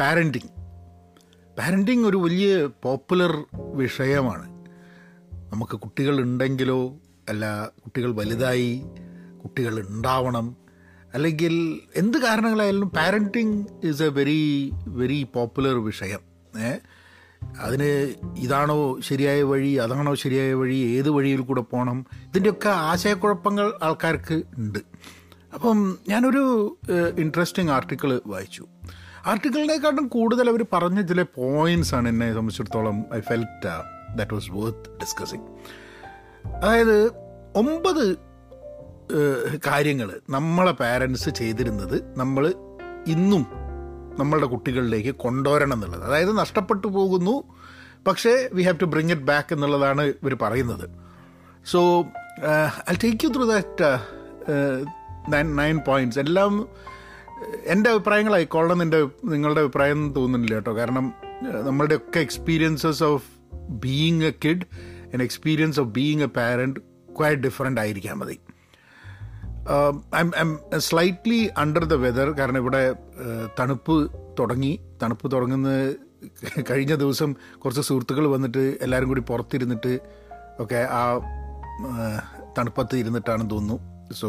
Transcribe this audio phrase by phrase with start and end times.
[0.00, 0.50] Parenting.
[1.58, 3.32] Parenting ഒരു വലിയ popular
[3.74, 4.46] വിഷയമാണ്.
[5.52, 6.96] നമുക്ക് കുട്ടികളുണ്ടെങ്കിലോ
[7.28, 8.82] അല്ല കുട്ടികൾ വലുതായി
[9.42, 10.56] കുട്ടികൾ ഉണ്ടാവണം
[11.14, 16.20] അല്ലെങ്കിൽ എന്ത് കാരണങ്ങളായാലും parenting is a very very popular വിഷയം.
[17.58, 24.78] അതിന് ഇതാണോ ശരിയായ വഴി അതാണോ ശരിയായ വഴി ഏത് വഴിയിൽ കൂടെ പോകണം ഇതിന്റെയൊക്കെ ആശയക്കുഴപ്പങ്ങൾ ആൾക്കാർക്ക് ഉണ്ട്.
[25.54, 26.42] അപ്പം ഞാനൊരു
[27.18, 28.66] ഇൻട്രസ്റ്റിംഗ് ആർട്ടിക്കിൾ വായിച്ചു.
[29.26, 33.72] ആർട്ടിക്കിളിനെക്കാട്ടും കൂടുതൽ അവർ പറഞ്ഞ ചില പോയിന്റ്സ് ആണ് എന്നെ സംബന്ധിച്ചിടത്തോളം I felt
[34.16, 35.46] that was worth discussing
[36.54, 36.96] അതായത്
[37.56, 38.04] ഒമ്പത്
[39.66, 42.44] കാര്യങ്ങൾ നമ്മളെ പാരൻസ് ചെയ്തിരുന്നത് നമ്മൾ
[43.06, 43.46] ഇന്നും
[44.18, 46.04] നമ്മളുടെ കുട്ടികളിലേക്ക് കൊണ്ടുവരണം എന്നുള്ളത്.
[46.04, 47.34] അതായത് നഷ്ടപ്പെട്ടു പോകുന്നു
[48.06, 50.86] പക്ഷേ we have to bring it back എന്നുള്ളതാണ് ഇവർ പറയുന്നത്.
[51.72, 51.80] So
[52.90, 53.90] I take you through that
[55.32, 56.68] nine nine points എല്ലാം
[57.66, 60.76] എന്റെ അഭിപ്രായങ്ങൾ ആയിക്കോളണം എന്റെ നിങ്ങളുടെ അഭിപ്രായം തോന്നുന്നില്ല കേട്ടോ.
[60.76, 61.12] കാരണം
[61.68, 63.28] നമ്മളുടെയൊക്കെ experiences of
[63.84, 64.66] being a kid
[65.12, 66.80] and experience of being a parent
[67.18, 68.38] quite different ആയിരിക്കാൻ മതി.
[70.14, 70.22] I
[70.74, 72.94] I slightly under the weather കാരണം ഇവിടെ
[73.60, 73.96] തണുപ്പ്
[74.38, 74.80] തുടങ്ങി.
[75.02, 75.94] തണുപ്പ് തുടങ്ങുന്ന
[76.70, 80.00] കഴിഞ്ഞ ദിവസം കുറച്ച് സുഹൃത്തുക്കൾ വന്നിട്ട് എല്ലാവരും കൂടി പുറത്തിരുന്നിട്ട്
[80.60, 81.02] ഒക്കെ ആ
[82.58, 83.78] തണുപ്പത്ത് ഇരുന്നിട്ടാണെന്ന് തോന്നുന്നു.
[84.12, 84.28] So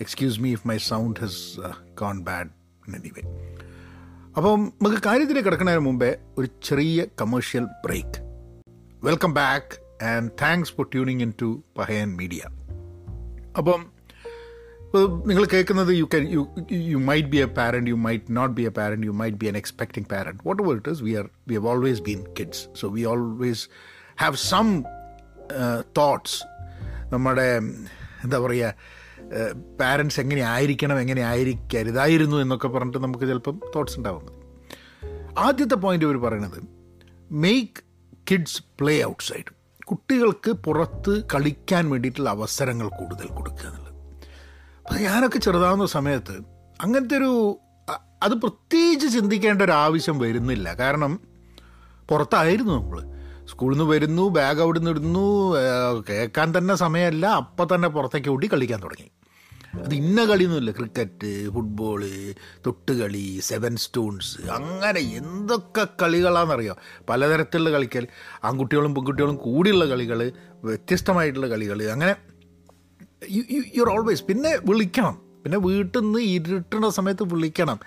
[0.00, 1.40] excuse me if my sound has
[1.94, 2.50] gone bad
[2.88, 3.22] in any way
[4.36, 8.18] അപ്പം നമുക്ക് കാര്യത്തിലേക്ക് കിടക്കുന്നതിന് മുമ്പേ ഒരു ചെറിയ commercial break
[9.04, 9.72] welcome back
[10.04, 12.42] and thanks for tuning in to Pahayan media
[13.56, 13.80] അപ്പം
[15.26, 16.40] നിങ്ങൾ കേൾക്കുന്നത് you can you
[16.92, 19.56] you might be a parent you might not be a parent you might be an
[19.56, 23.64] expecting parent whatever it is we are we have always been kids so we always
[24.20, 24.68] have some
[25.96, 26.38] thoughts
[27.12, 27.48] നമ്മുടെ
[28.24, 28.72] എന്താ പറയുക
[29.80, 34.26] parents എങ്ങനെ ആയിരിക്കണം എങ്ങനെ ആയിരിക്കരുതായിരുന്നു എന്നൊക്കെ പറഞ്ഞിട്ട് നമുക്ക് ചിലപ്പം തോട്ട്സ് ഉണ്ടാവും.
[35.38, 36.60] ആദ്യത്തെ പോയിന്റ് ഇവർ പറയണത്
[37.44, 37.82] make
[38.30, 39.52] kids play outside
[39.86, 43.94] കുട്ടികൾക്ക് പുറത്ത് കളിക്കാൻ വേണ്ടിയിട്ടുള്ള അവസരങ്ങൾ കൂടുതൽ കൊടുക്കുക എന്നുള്ളത്.
[44.86, 46.36] അപ്പം ഞാനൊക്കെ ചെറുതാവുന്ന സമയത്ത്
[46.82, 47.32] അങ്ങനത്തെ ഒരു
[48.22, 50.74] അത് പ്രത്യേകിച്ച് ചിന്തിക്കേണ്ട ഒരു ആവശ്യം വരുന്നില്ല.
[50.74, 51.12] കാരണം
[52.10, 52.98] പുറത്തായിരുന്നു നമ്മൾ
[53.50, 55.54] സ്കൂളിൽ നിന്ന് വരുന്നു ബാഗ് അവിടെ നിന്ന് ഇടുന്നു
[56.08, 59.08] കേൾക്കാൻ തന്നെ സമയമല്ല അപ്പം തന്നെ പുറത്തേക്ക് ഓടി കളിക്കാൻ തുടങ്ങി.
[59.74, 60.70] അത് ഇന്ന കളിയൊന്നുമില്ല.
[60.70, 62.00] ക്രിക്കറ്റ് ഫുട്ബോൾ
[62.66, 66.76] തൊട്ടുകളി സെവൻ സ്റ്റോൺസ് അങ്ങനെ എന്തൊക്കെ കളികളാണെന്നറിയോ?
[67.08, 68.06] പലതരത്തിലുള്ള കളിക്കൽ.
[68.44, 70.32] ആൺകുട്ടികളും പെൺകുട്ടികളും കൂടിയുള്ള കളികൾ
[70.64, 72.14] വ്യത്യസ്തമായിട്ടുള്ള കളികൾ അങ്ങനെ
[73.76, 75.16] യു ആർ ഓൾവേസ് പിന്നെ വിളിക്കണം.
[75.44, 77.80] പിന്നെ വീട്ടിൽ നിന്ന് ഇരുട്ടുന്ന സമയത്ത് വിളിക്കണം.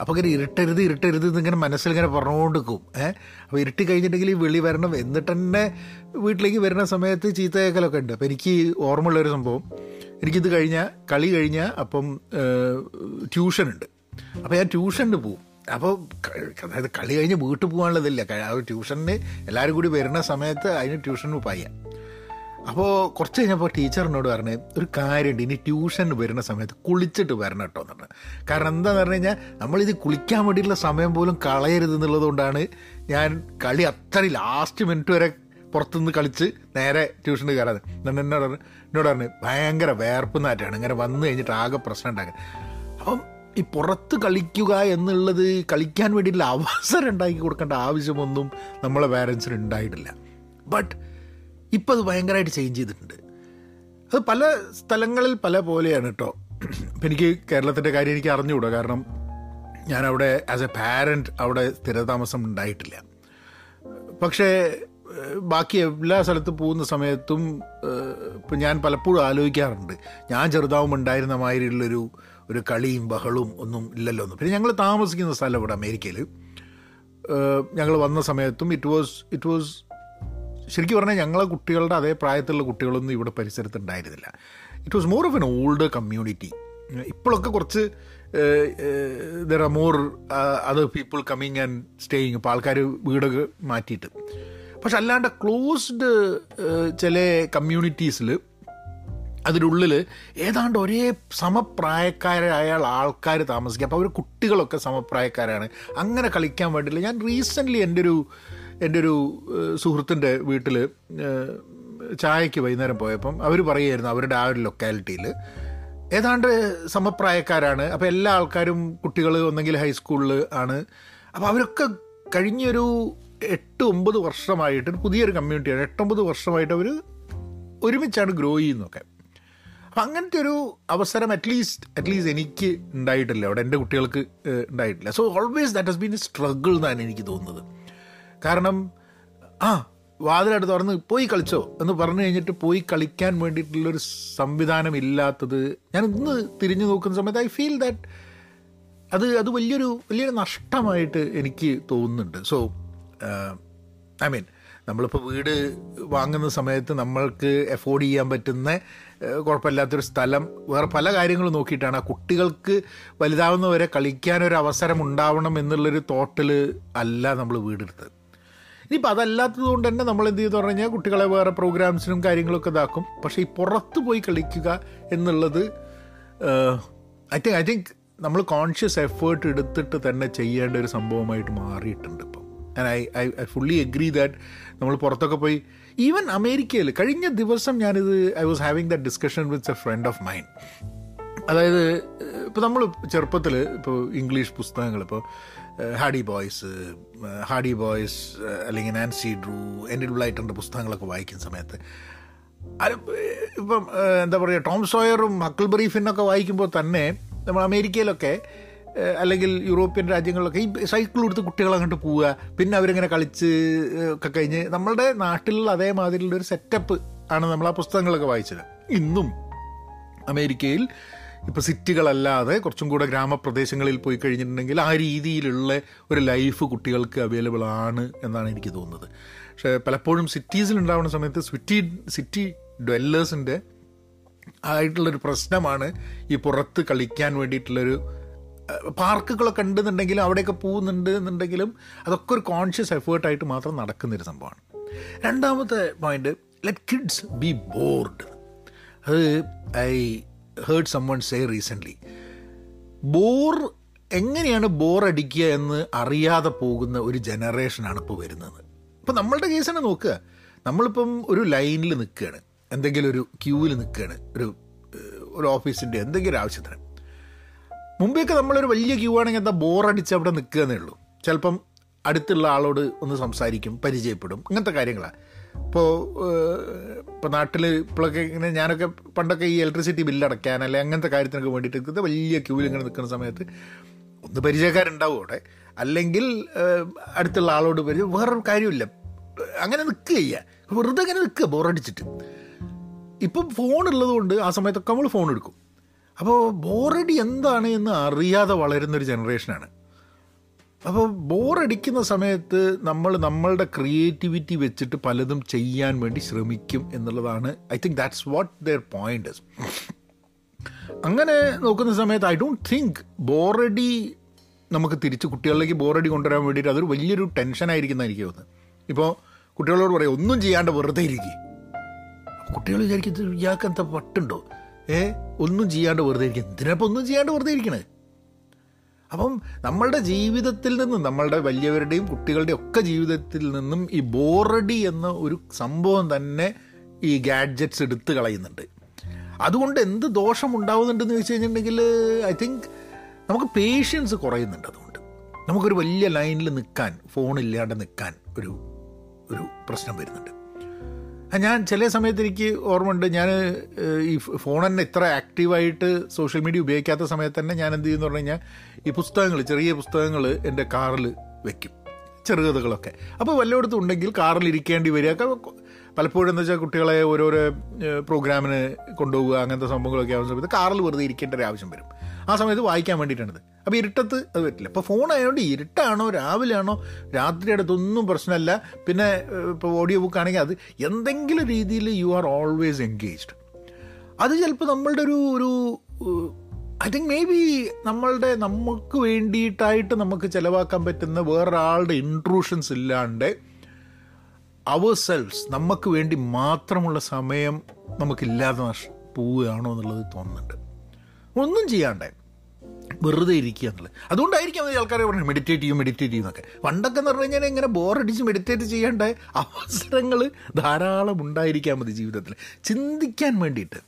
[0.00, 4.96] അപ്പോൾ ഇങ്ങനെ ഇരുട്ടരുത് ഇരുട്ടരുത് എന്നിങ്ങനെ മനസ്സിലിങ്ങനെ പറഞ്ഞുകൊണ്ടിരിക്കും ഏഹ് അപ്പോൾ ഇരുട്ടി കഴിഞ്ഞിട്ടുണ്ടെങ്കിൽ വിളി വരണം.
[4.96, 5.62] എന്നിട്ട് തന്നെ
[6.16, 8.12] വീട്ടിലേക്ക് വരുന്ന സമയത്ത് ചീത്തയേക്കലൊക്കെ ഉണ്ട്.
[8.12, 9.64] അപ്പോൾ എനിക്ക് ഓർമ്മയുള്ളൊരു സംഭവം.
[10.22, 12.06] എനിക്കിത് കഴിഞ്ഞാൽ കളി കഴിഞ്ഞാൽ അപ്പം
[13.34, 13.86] ട്യൂഷൻ ഉണ്ട്
[14.44, 15.42] അപ്പോൾ ഞാൻ ട്യൂഷന് പോവും.
[15.74, 15.92] അപ്പോൾ
[16.64, 18.22] അതായത് കളി കഴിഞ്ഞ് വീട്ടിൽ പോകാനുള്ളതില്ല
[18.70, 19.14] ട്യൂഷന്
[19.48, 21.64] എല്ലാവരും കൂടി വരുന്ന സമയത്ത് അതിന് ട്യൂഷന് പായ
[22.70, 27.94] അപ്പോൾ കുറച്ച് കഴിഞ്ഞപ്പോൾ ടീച്ചറിനോട് പറഞ്ഞ് ഒരു കാര്യമുണ്ട് ഇനി ട്യൂഷൻ വരുന്ന സമയത്ത് കുളിച്ചിട്ട് വരണം കേട്ടോ എന്ന്
[27.94, 28.16] പറഞ്ഞു.
[28.50, 32.62] കാരണം എന്താണെന്ന് പറഞ്ഞു കഴിഞ്ഞാൽ നമ്മളിത് കുളിക്കാൻ വേണ്ടിയിട്ടുള്ള സമയം പോലും കളയരുത് എന്നുള്ളതുകൊണ്ടാണ്
[33.12, 33.28] ഞാൻ
[33.64, 35.28] കളി അത്ര ലാസ്റ്റ് മിനിറ്റ് വരെ
[35.72, 36.46] പുറത്തുനിന്ന് കളിച്ച്
[36.76, 37.80] നേരെ ട്യൂഷന് കയറാതെ.
[37.94, 40.76] എന്നിട്ട് എന്നോട് എന്നോട് പറഞ്ഞു ഭയങ്കര വേർപ്പ് നാറ്റാണ്.
[40.76, 42.34] ഇങ്ങനെ വന്നു കഴിഞ്ഞിട്ട് ആകെ പ്രശ്നം ഉണ്ടാക്കുക
[43.00, 43.20] അപ്പം
[43.58, 48.50] ഈ പുറത്ത് കളിക്കുക എന്നുള്ളത് കളിക്കാൻ വേണ്ടിയിട്ടുള്ള അവസരം ഉണ്ടാക്കി കൊടുക്കേണ്ട ആവശ്യമൊന്നും
[48.84, 50.14] നമ്മളെ പാരൻസിന് ഉണ്ടായിട്ടില്ല.
[50.66, 50.94] ബട്ട്
[51.72, 53.14] ഇപ്പം അത് ഭയങ്കരമായിട്ട് ചേഞ്ച് ചെയ്തിട്ടുണ്ട്.
[54.10, 54.42] അത് പല
[54.80, 56.34] സ്ഥലങ്ങളിൽ പല പോലെയാണ് കേട്ടോ
[57.04, 58.68] എനിക്ക് കേരളത്തിന്റെ കാര്യം എനിക്ക് അറിഞ്ഞുകൂടാ.
[58.68, 59.00] കാരണം
[59.88, 62.96] ഞാൻ അവിടെ ആസ് എ പാരന്റ് അവിടെ സ്ഥിരതാമസം ഉണ്ടായിട്ടില്ല.
[64.22, 64.48] പക്ഷേ
[65.52, 67.42] ബാക്കി എല്ലാ സ്ഥലത്തും പോകുന്ന സമയത്തും
[68.36, 69.94] ഇപ്പം ഞാൻ പലപ്പോഴും ആലോചിക്കാറുണ്ട്.
[70.30, 72.10] ഞാൻ ചെറുതാവും ഉണ്ടായിരുന്ന മാതിരിയുള്ളൊരു
[72.50, 74.36] ഒരു കളിയും ബഹളും ഒന്നും ഇല്ലല്ലോ എന്ന്.
[74.36, 76.26] പിന്നെ ഞങ്ങൾ താമസിക്കുന്ന സ്ഥലം ഇവിടെ അമേരിക്കയിൽ
[77.74, 79.70] ഞങ്ങൾ വന്ന സമയത്തും ഇറ്റ് വാസ് ഇറ്റ് വാസ്
[80.68, 84.26] ശരിക്കും പറഞ്ഞാൽ ഞങ്ങളെ കുട്ടികളുടെ അതേ പ്രായത്തിലുള്ള കുട്ടികളൊന്നും ഇവിടെ പരിസരത്ത് ഉണ്ടായിരുന്നില്ല
[84.84, 86.50] it was more of an old community
[87.06, 87.90] ഇപ്പോഴൊക്കെ കുറച്ച്
[89.50, 89.94] there are more
[90.66, 92.78] other people coming and staying ഇപ്പോൾ ആൾക്കാർ
[93.08, 94.06] വീടൊക്കെ മാറ്റിയിട്ട്.
[94.84, 96.38] പക്ഷെ അല്ലാണ്ട് ക്ലോസ്ഡ്
[96.98, 98.38] ചില കമ്മ്യൂണിറ്റീസിൽ
[99.46, 100.04] അതിനുള്ളിൽ
[100.38, 105.68] ഏതാണ്ട് ഒരേ സമപ്രായക്കാരായ ആൾക്കാർ താമസിക്കുക അപ്പോൾ അവർ കുട്ടികളൊക്കെ സമപ്രായക്കാരാണ്.
[105.98, 107.06] അങ്ങനെ കളിക്കാൻ വേണ്ടിയില്ല.
[107.06, 108.26] ഞാൻ റീസെന്റ്ലി എന്റെ ഒരു
[108.82, 109.14] എന്റെ ഒരു
[109.74, 110.88] സുഹൃത്തിന്റെ വീട്ടിൽ
[112.20, 115.32] ചായയ്ക്ക് വൈകുന്നേരം പോയപ്പം അവർ പറയുമായിരുന്നു അവരുടെ ആ ഒരു ലൊക്കാലിറ്റിയിൽ
[116.12, 116.50] ഏതാണ്ട്
[116.88, 117.82] സമപ്രായക്കാരാണ്.
[117.82, 120.84] അപ്പോൾ എല്ലാ ആൾക്കാരും കുട്ടികൾ ഒന്നെങ്കിൽ ഹൈസ്കൂളിൽ ആണ്.
[121.34, 121.88] അപ്പോൾ അവരൊക്കെ
[122.36, 125.80] കഴിഞ്ഞൊരു എട്ട് ഒമ്പത് വർഷമായിട്ട് പുതിയൊരു കമ്മ്യൂണിറ്റിയാണ്.
[125.80, 127.02] എട്ടൊമ്പത് വർഷമായിട്ട് അവർ
[127.82, 129.00] ഒരുമിച്ചാണ് ഗ്രോ ചെയ്യുന്നതൊക്കെ.
[129.86, 133.46] അപ്പം അങ്ങനത്തെ ഒരു അവസരം അറ്റ്ലീസ്റ്റ് അറ്റ്ലീസ്റ്റ് എനിക്ക് ഉണ്ടായിട്ടില്ല.
[133.46, 134.24] അവിടെ എന്റെ കുട്ടികൾക്ക്
[134.70, 135.10] ഉണ്ടായിട്ടില്ല.
[135.10, 137.62] So always that has been a struggle എന്നാണ് എനിക്ക് തോന്നുന്നത്.
[138.44, 138.90] കാരണം
[139.62, 139.86] ആ
[140.20, 143.98] വാതിലടുത്ത് തുറന്ന് പോയി കളിച്ചോ എന്ന് പറഞ്ഞു കഴിഞ്ഞിട്ട് പോയി കളിക്കാൻ വേണ്ടിയിട്ടുള്ളൊരു
[144.36, 147.98] സംവിധാനം ഇല്ലാത്തത് ഞാൻ ഇന്ന് തിരിഞ്ഞു നോക്കുന്ന സമയത്ത് ഐ ഫീൽ ദാറ്റ്
[149.12, 152.38] അത് അത് വലിയൊരു വലിയൊരു നഷ്ടമായിട്ട് എനിക്ക് തോന്നുന്നുണ്ട്.
[152.44, 152.72] സോ
[154.24, 154.44] ഐ മീൻ
[154.88, 158.80] നമ്മളിപ്പോൾ വീട് വാങ്ങുന്ന സമയത്ത് നമ്മൾക്ക് എഫോർഡ് ചെയ്യാൻ പറ്റുന്ന
[159.46, 161.96] കുഴപ്പമില്ലാത്തൊരു സ്ഥലം വേറെ പല കാര്യങ്ങളും നോക്കിയിട്ടാണ്.
[161.96, 162.82] ആ കുട്ടികൾക്ക്
[163.20, 168.18] വലുതാവുന്നവരെ കളിക്കാനൊരു അവസരം ഉണ്ടാവണം എന്നുള്ളൊരു തോട്ടിൽ അല്ല നമ്മൾ വീടെടുത്തത്
[168.84, 173.04] ഇനിയിപ്പോൾ അതല്ലാത്തത് കൊണ്ട് തന്നെ നമ്മൾ എന്ത് ചെയ്തു പറഞ്ഞു കഴിഞ്ഞാൽ കുട്ടികളെ വേറെ പ്രോഗ്രാംസിനും കാര്യങ്ങളൊക്കെ ഇതാക്കും.
[173.24, 174.80] പക്ഷേ ഈ പുറത്ത് പോയി കളിക്കുക
[175.12, 175.62] എന്നുള്ളത്
[177.34, 182.47] ഐ തിങ്ക് ഐ തിങ്ക് നമ്മൾ കോൺഷ്യസ് എഫേർട്ട് എടുത്തിട്ട് തന്നെ ചെയ്യേണ്ട ഒരു സംഭവമായിട്ട് മാറിയിട്ടുണ്ട് ഇപ്പം.
[182.78, 184.34] And I I I fully agree that
[184.80, 185.58] നമ്മൾ പുറത്തൊക്കെ പോയി
[185.98, 190.46] ഈവൻ അമേരിക്കയിൽ കഴിഞ്ഞ ദിവസം ഞാനിത് I was having the discussion with a friend of mine
[191.48, 191.82] അതായത്
[192.46, 195.22] ഇപ്പോൾ നമ്മൾ ചെറുപ്പത്തിൽ ഇപ്പോൾ ഇംഗ്ലീഷ് പുസ്തകങ്ങൾ ഇപ്പോൾ
[195.96, 196.68] ഹാഡി ബോയ്സ്
[197.42, 198.18] ഹാഡി ബോയ്സ്
[198.66, 201.78] അല്ലെങ്കിൽ നാൻസി ഡ്രൂ എന്റെ ഉള്ളായിട്ടുണ്ട് പുസ്തകങ്ങളൊക്കെ വായിക്കുന്ന സമയത്ത്
[203.58, 203.82] ഇപ്പം
[204.22, 207.04] എന്താ പറയുക ടോം സോയറും ഹക്കിൾബറി ഫിന്നൊക്കെ വായിക്കുമ്പോൾ തന്നെ
[207.46, 208.32] നമ്മൾ അമേരിക്കയിലൊക്കെ
[209.18, 212.36] അല്ലെങ്കിൽ യൂറോപ്യൻ രാജ്യങ്ങളിലൊക്കെ ഈ സൈക്കിൾ കൊടുത്ത് കുട്ടികൾ അങ്ങോട്ട് പോവുക.
[212.58, 213.46] പിന്നെ അവരിങ്ങനെ കളിച്ച്
[214.14, 216.98] ഒക്കെ കഴിഞ്ഞ് നമ്മളുടെ നാട്ടിലുള്ള അതേമാതിരിയുള്ള ഒരു സെറ്റപ്പ്
[217.32, 218.58] ആണ് നമ്മൾ ആ പുസ്തകങ്ങളൊക്കെ വായിച്ചത്.
[218.90, 219.32] ഇന്നും
[220.28, 220.88] അമേരിക്കയിൽ
[221.48, 225.80] ഇപ്പോൾ സിറ്റികളല്ലാതെ കുറച്ചും കൂടെ ഗ്രാമപ്രദേശങ്ങളിൽ പോയി കഴിഞ്ഞിട്ടുണ്ടെങ്കിൽ ആ രീതിയിലുള്ള
[226.10, 229.08] ഒരു ലൈഫ് കുട്ടികൾക്ക് അവൈലബിൾ ആണ് എന്നാണ് എനിക്ക് തോന്നുന്നത്.
[229.50, 232.52] പക്ഷേ പലപ്പോഴും സിറ്റീസിൽ ഉണ്ടാവുന്ന സമയത്ത് സിറ്റി സിറ്റി
[232.82, 233.60] ഡ്വെല്ലേഴ്സിന്റെ
[234.64, 235.92] ആയിട്ടുള്ളൊരു പ്രശ്നമാണ്
[236.30, 238.17] ഈ പുറത്ത് കളിക്കാൻ വേണ്ടിയിട്ടുള്ളൊരു
[238.88, 241.74] പാർക്കുകളൊക്കെ ഉണ്ടെന്നുണ്ടെങ്കിലും അവിടെയൊക്കെ പോകുന്നുണ്ട് എന്നുണ്ടെങ്കിലും
[242.06, 244.88] അതൊക്കെ ഒരു കോൺഷ്യസ് എഫേർട്ടായിട്ട് മാത്രം നടക്കുന്നൊരു സംഭവമാണ്.
[245.26, 246.28] രണ്ടാമത്തെ point
[246.64, 248.24] let kids be bored
[249.08, 249.44] അത്
[249.76, 250.20] I
[250.64, 251.96] heard someone say recently
[253.04, 253.70] bore
[254.12, 258.64] എങ്ങനെയാണ് ബോർ അടിക്കുക എന്ന് അറിയാതെ പോകുന്ന ഒരു ജനറേഷനാണ് ഇപ്പോൾ വരുന്നത്.
[259.00, 260.20] ഇപ്പം നമ്മളുടെ കേസ് തന്നെ നോക്കുക.
[260.66, 262.38] നമ്മളിപ്പം ഒരു ലൈനിൽ നിൽക്കുകയാണ്.
[262.72, 264.32] എന്തെങ്കിലും ഒരു ക്യൂവിൽ നിൽക്കുകയാണ്.
[264.36, 264.56] ഒരു
[265.34, 266.87] ഒരു ഓഫീസിന്റെ എന്തെങ്കിലും ആവശ്യത്തിന്.
[268.00, 270.98] മുമ്പേയൊക്കെ നമ്മളൊരു വലിയ ക്യൂ ആണെങ്കിൽ എന്താ ബോറടിച്ച് അവിടെ നിൽക്കുകയെന്നേ ഉള്ളൂ.
[271.24, 271.60] ചിലപ്പം
[272.06, 274.38] അടുത്തുള്ള ആളോട് ഒന്ന് സംസാരിക്കും പരിചയപ്പെടും.
[274.50, 275.16] ഇങ്ങനത്തെ കാര്യങ്ങളാണ്
[275.64, 275.88] ഇപ്പോൾ
[277.08, 282.04] ഇപ്പോൾ നാട്ടിൽ ഇപ്പോഴൊക്കെ ഇങ്ങനെ ഞാനൊക്കെ പണ്ടൊക്കെ ഈ ഇലക്ട്രിസിറ്റി ബില്ല് അടയ്ക്കാൻ അല്ലെങ്കിൽ അങ്ങനത്തെ കാര്യത്തിനൊക്കെ വേണ്ടിയിട്ട് നിൽക്കുന്നത്
[282.04, 283.42] വലിയ ക്യൂവിൽ ഇങ്ങനെ നിൽക്കുന്ന സമയത്ത്
[284.24, 285.40] ഒന്ന് പരിചയക്കാരുണ്ടാവും അവിടെ.
[285.78, 286.24] അല്ലെങ്കിൽ
[287.16, 288.84] അടുത്തുള്ള ആളോട് പരിചയം വേറൊരു കാര്യമില്ല
[289.60, 292.04] അങ്ങനെ നിൽക്കുക ചെയ്യുക വെറുതെ അങ്ങനെ നിൽക്കുക ബോറടിച്ചിട്ട്.
[293.22, 295.57] ഇപ്പം ഫോൺ ഉള്ളതുകൊണ്ട് ആ സമയത്തൊക്കെ നമ്മൾ ഫോൺ എടുക്കും.
[296.20, 299.66] അപ്പോൾ ബോറടി എന്താണ് എന്ന് അറിയാതെ വളരുന്നൊരു ജനറേഷനാണ്.
[300.86, 308.28] അപ്പോൾ ബോറടിക്കുന്ന സമയത്ത് നമ്മൾ നമ്മളുടെ ക്രിയേറ്റിവിറ്റി വെച്ചിട്ട് പലതും ചെയ്യാൻ വേണ്ടി ശ്രമിക്കും എന്നുള്ളതാണ് I think that's
[308.28, 309.32] what their point
[311.04, 314.16] അങ്ങനെ നോക്കുന്ന സമയത്ത് ഐ ഡോണ്ട് തിങ്ക് ബോറടി
[314.72, 318.48] നമുക്ക് തിരിച്ച് കുട്ടികളിലേക്ക് ബോറടി കൊണ്ടുവരാൻ വേണ്ടിയിട്ട് അതൊരു വലിയൊരു ടെൻഷനായിരിക്കുന്ന എനിക്ക് തോന്നുന്നത്.
[318.88, 319.10] ഇപ്പോൾ
[319.58, 321.34] കുട്ടികളോട് പറയാം ഒന്നും ചെയ്യാണ്ട് വെറുതെ ഇരിക്കുക
[322.54, 324.38] കുട്ടികൾ വിചാരിക്കും ഇത് ഇയാൾക്ക് എന്താ പട്ടുണ്ടോ
[324.90, 325.12] ഏ?
[325.40, 327.84] ഒന്നും ചെയ്യാണ്ട് വെറുതെ ഇരിക്കുന്നത് ഇതിനപ്പം ഒന്നും ചെയ്യാണ്ട് വെറുതെ ഇരിക്കണേ?
[329.12, 336.16] അപ്പം നമ്മളുടെ ജീവിതത്തിൽ നിന്നും നമ്മളുടെ വലിയവരുടെയും കുട്ടികളുടെയും ഒക്കെ ജീവിതത്തിൽ നിന്നും ഈ ബോറടി എന്ന ഒരു സംഭവം
[336.16, 336.54] തന്നെ
[337.02, 338.62] ഈ ഗാഡ്ജറ്റ്സ് എടുത്ത് കളയുന്നുണ്ട്.
[339.40, 341.82] അതുകൊണ്ട് എന്ത് ദോഷം ഉണ്ടാവുന്നുണ്ടെന്ന് വെച്ച് കഴിഞ്ഞിട്ടുണ്ടെങ്കിൽ
[342.26, 342.62] ഐ തിങ്ക്
[343.30, 344.98] നമുക്ക് പേഷ്യൻസ് കുറയുന്നുണ്ട് അതുകൊണ്ട്.
[345.48, 348.58] നമുക്കൊരു വലിയ ലൈനിൽ നിൽക്കാൻ ഫോണില്ലാണ്ട് നിൽക്കാൻ ഒരു
[349.30, 350.37] ഒരു പ്രശ്നം വരുന്നുണ്ട്.
[351.36, 353.28] ഞാൻ ചില സമയത്ത് എനിക്ക് ഓർമ്മയുണ്ട് ഞാൻ
[354.00, 358.40] ഈ ഫോൺ തന്നെ ഇത്ര ആക്റ്റീവായിട്ട് സോഷ്യൽ മീഡിയ ഉപയോഗിക്കാത്ത സമയത്ത് തന്നെ ഞാൻ എന്ത് ചെയ്യുന്നു പറഞ്ഞു കഴിഞ്ഞാൽ
[358.86, 361.70] ഈ പുസ്തകങ്ങൾ ചെറിയ പുസ്തകങ്ങൾ എന്റെ കാറിൽ വെക്കും
[362.26, 362.92] ചെറുകഥകളൊക്കെ.
[363.20, 365.22] അപ്പോൾ വല്ലയിടത്തും ഉണ്ടെങ്കിൽ കാറിൽ ഇരിക്കേണ്ടി വരിക.
[365.98, 367.50] പലപ്പോഴും എന്താ വെച്ചാൽ കുട്ടികളെ ഓരോരോ
[368.00, 371.84] പ്രോഗ്രാമിന് കൊണ്ടുപോകുക അങ്ങനത്തെ സംഭവങ്ങളൊക്കെ ആവുന്ന സമയത്ത് കാറിൽ വെറുതെ ഇരിക്കേണ്ട ഒരു ആവശ്യം വരും.
[372.30, 373.40] ആ സമയത്ത് വായിക്കാൻ വേണ്ടിയിട്ടാണത്.
[373.68, 374.68] അപ്പോൾ ഇരുട്ടത്ത് അത് പറ്റില്ല.
[374.68, 376.74] അപ്പോൾ ഫോൺ ആയതുകൊണ്ട് ഇരുട്ടാണോ രാവിലെയാണോ
[377.14, 379.08] രാത്രി അടുത്തൊന്നും പ്രശ്നമല്ല പിന്നെ
[379.50, 380.52] ഇപ്പോൾ ഓഡിയോ ബുക്ക് ആണെങ്കിൽ അത്
[380.86, 383.34] എന്തെങ്കിലും രീതിയിൽ യു ആർ ഓൾവേസ് എൻഗേജ്ഡ്
[384.20, 385.50] അത് ചിലപ്പോൾ നമ്മളുടെ ഒരു ഒരു
[386.86, 393.36] ഐ തിങ്ക് മേ ബി നമ്മളുടെ നമുക്ക് വേണ്ടിയിട്ടായിട്ട് നമുക്ക് ചിലവാക്കാൻ പറ്റുന്ന വേറൊരാളുടെ ഇൻട്രൂഷൻസ് ഇല്ലാണ്ട്
[394.68, 397.62] അവർ സെൽഫ്സ് നമുക്ക് വേണ്ടി മാത്രമുള്ള സമയം
[398.00, 398.72] നമുക്കില്ലാതെ
[399.16, 400.54] പോവുകയാണോ എന്നുള്ളത് തോന്നുന്നുണ്ട്.
[401.40, 402.10] ഒന്നും ചെയ്യാണ്ടേ.
[403.02, 403.92] വെറുതെ ഇരിക്കുക എന്നുള്ളത്.
[404.10, 406.42] അതുകൊണ്ടായിരിക്കും അത് ആൾക്കാരെ പറഞ്ഞത് മെഡിറ്റേറ്റ് ചെയ്യും മെഡിറ്റേറ്റ് ചെയ്യും എന്നൊക്കെ.
[406.64, 409.02] പണ്ടൊക്കെ എന്ന് പറഞ്ഞു കഴിഞ്ഞാൽ ഇങ്ങനെ ബോറടിച്ച് മെഡിറ്റേറ്റ് ചെയ്യേണ്ട
[409.34, 412.34] അവസരങ്ങൾ ധാരാളം ഉണ്ടായിരിക്കാൻ മതി ജീവിതത്തിൽ.
[412.64, 413.80] ചിന്തിക്കാൻ വേണ്ടിയിട്ട്.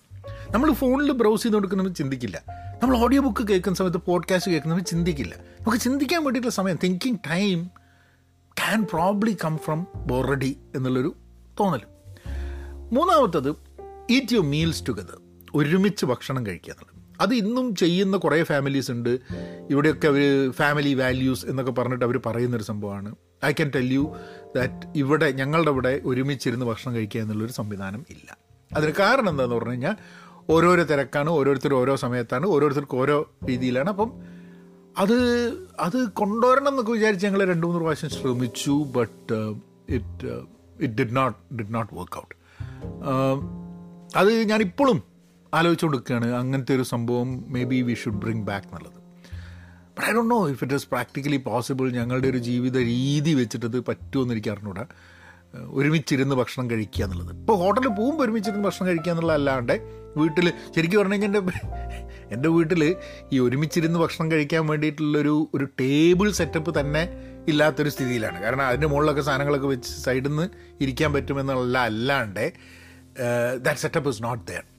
[0.50, 2.42] നമ്മൾ ഫോണിൽ ബ്രൗസ് ചെയ്ത് കൊടുക്കുന്നവർ ചിന്തിക്കില്ല.
[2.82, 5.34] നമ്മൾ ഓഡിയോ ബുക്ക് കേൾക്കുന്ന സമയത്ത് പോഡ്കാസ്റ്റ് കേൾക്കുന്നവർ ചിന്തിക്കില്ല.
[5.34, 7.70] നമുക്ക് ചിന്തിക്കാൻ വേണ്ടിയിട്ടുള്ള സമയം thinking time
[8.58, 11.16] can probably come from boredom എന്നുള്ളൊരു
[11.60, 11.80] തോന്നൽ
[12.92, 13.48] മൂന്നാമത്തത്
[14.10, 15.20] ഈറ്റ് യുവർ മീൽസ് ടുഗദർ
[15.54, 16.89] ഒരുമിച്ച് ഭക്ഷണം കഴിക്കുക എന്നുള്ളത്.
[17.20, 19.18] അത് ഇന്നും ചെയ്യുന്ന കുറേ ഫാമിലീസ് ഉണ്ട്.
[19.70, 23.14] ഇവിടെയൊക്കെ അവർ ഫാമിലി വാല്യൂസ് എന്നൊക്കെ പറഞ്ഞിട്ട് അവർ പറയുന്നൊരു സംഭവമാണ്.
[23.44, 24.16] I can tell you
[24.56, 28.38] that ഇവിടെ ഞങ്ങളുടെ ഇവിടെ ഒരുമിച്ചിരുന്ന് ഭക്ഷണം കഴിക്കുക എന്നുള്ളൊരു സംവിധാനം ഇല്ല.
[28.76, 29.96] അതിന് കാരണം എന്താണെന്ന് പറഞ്ഞു കഴിഞ്ഞാൽ
[30.50, 33.88] ഓരോരോ തിരക്കാണ് ഓരോരുത്തർ ഓരോ സമയത്താണ് ഓരോരുത്തർക്ക് ഓരോ രീതിയിലാണ്.
[33.88, 34.12] അപ്പം
[34.98, 35.18] അത്
[35.80, 39.34] അത് കൊണ്ടുവരണം എന്നൊക്കെ വിചാരിച്ച് ഞങ്ങൾ രണ്ട് മൂന്ന് പ്രാവശ്യം ശ്രമിച്ചു but
[39.88, 40.30] it
[40.80, 42.34] it did not did not work out
[44.16, 45.09] അത് ഞാനിപ്പോഴും
[45.54, 46.28] ആലോചിച്ചുകൊണ്ടിരിക്കുകയാണ്.
[46.32, 48.98] അങ്ങനത്തെ ഒരു സംഭവം maybe we should bring back എന്നുള്ളത്.
[49.94, 54.34] But I don't know if it is practically possible ഞങ്ങളുടെ ഒരു ജീവിത രീതി വെച്ചിട്ടത് പറ്റുമെന്ന്
[54.34, 54.84] എനിക്ക് അറിഞ്ഞൂടാ.
[55.54, 57.32] ഒരുമിച്ചിരുന്ന് ഭക്ഷണം കഴിക്കുക എന്നുള്ളത്.
[57.36, 59.74] ഇപ്പോൾ ഹോട്ടലിൽ പോകുമ്പോൾ ഒരുമിച്ചിരുന്ന് ഭക്ഷണം കഴിക്കുക എന്നുള്ള അല്ലാണ്ട്
[60.16, 61.52] വീട്ടിൽ ശരിക്കും പറഞ്ഞു കഴിഞ്ഞാൽ എന്റെ
[62.34, 62.82] എന്റെ വീട്ടിൽ
[63.32, 67.02] ഈ ഒരുമിച്ചിരുന്ന് ഭക്ഷണം കഴിക്കാൻ വേണ്ടിയിട്ടുള്ളൊരു ഒരു ടേബിൾ സെറ്റപ്പ് തന്നെ
[67.48, 68.42] ഇല്ലാത്തൊരു സ്ഥിതിയിലാണ്.
[68.42, 70.46] കാരണം അതിന്റെ മുകളിലൊക്കെ സാധനങ്ങളൊക്കെ വെച്ച് സൈഡിൽ നിന്ന്
[70.80, 72.44] ഇരിക്കാൻ പറ്റുമെന്നുള്ള അല്ലാണ്ട്
[73.64, 74.69] that setup is not there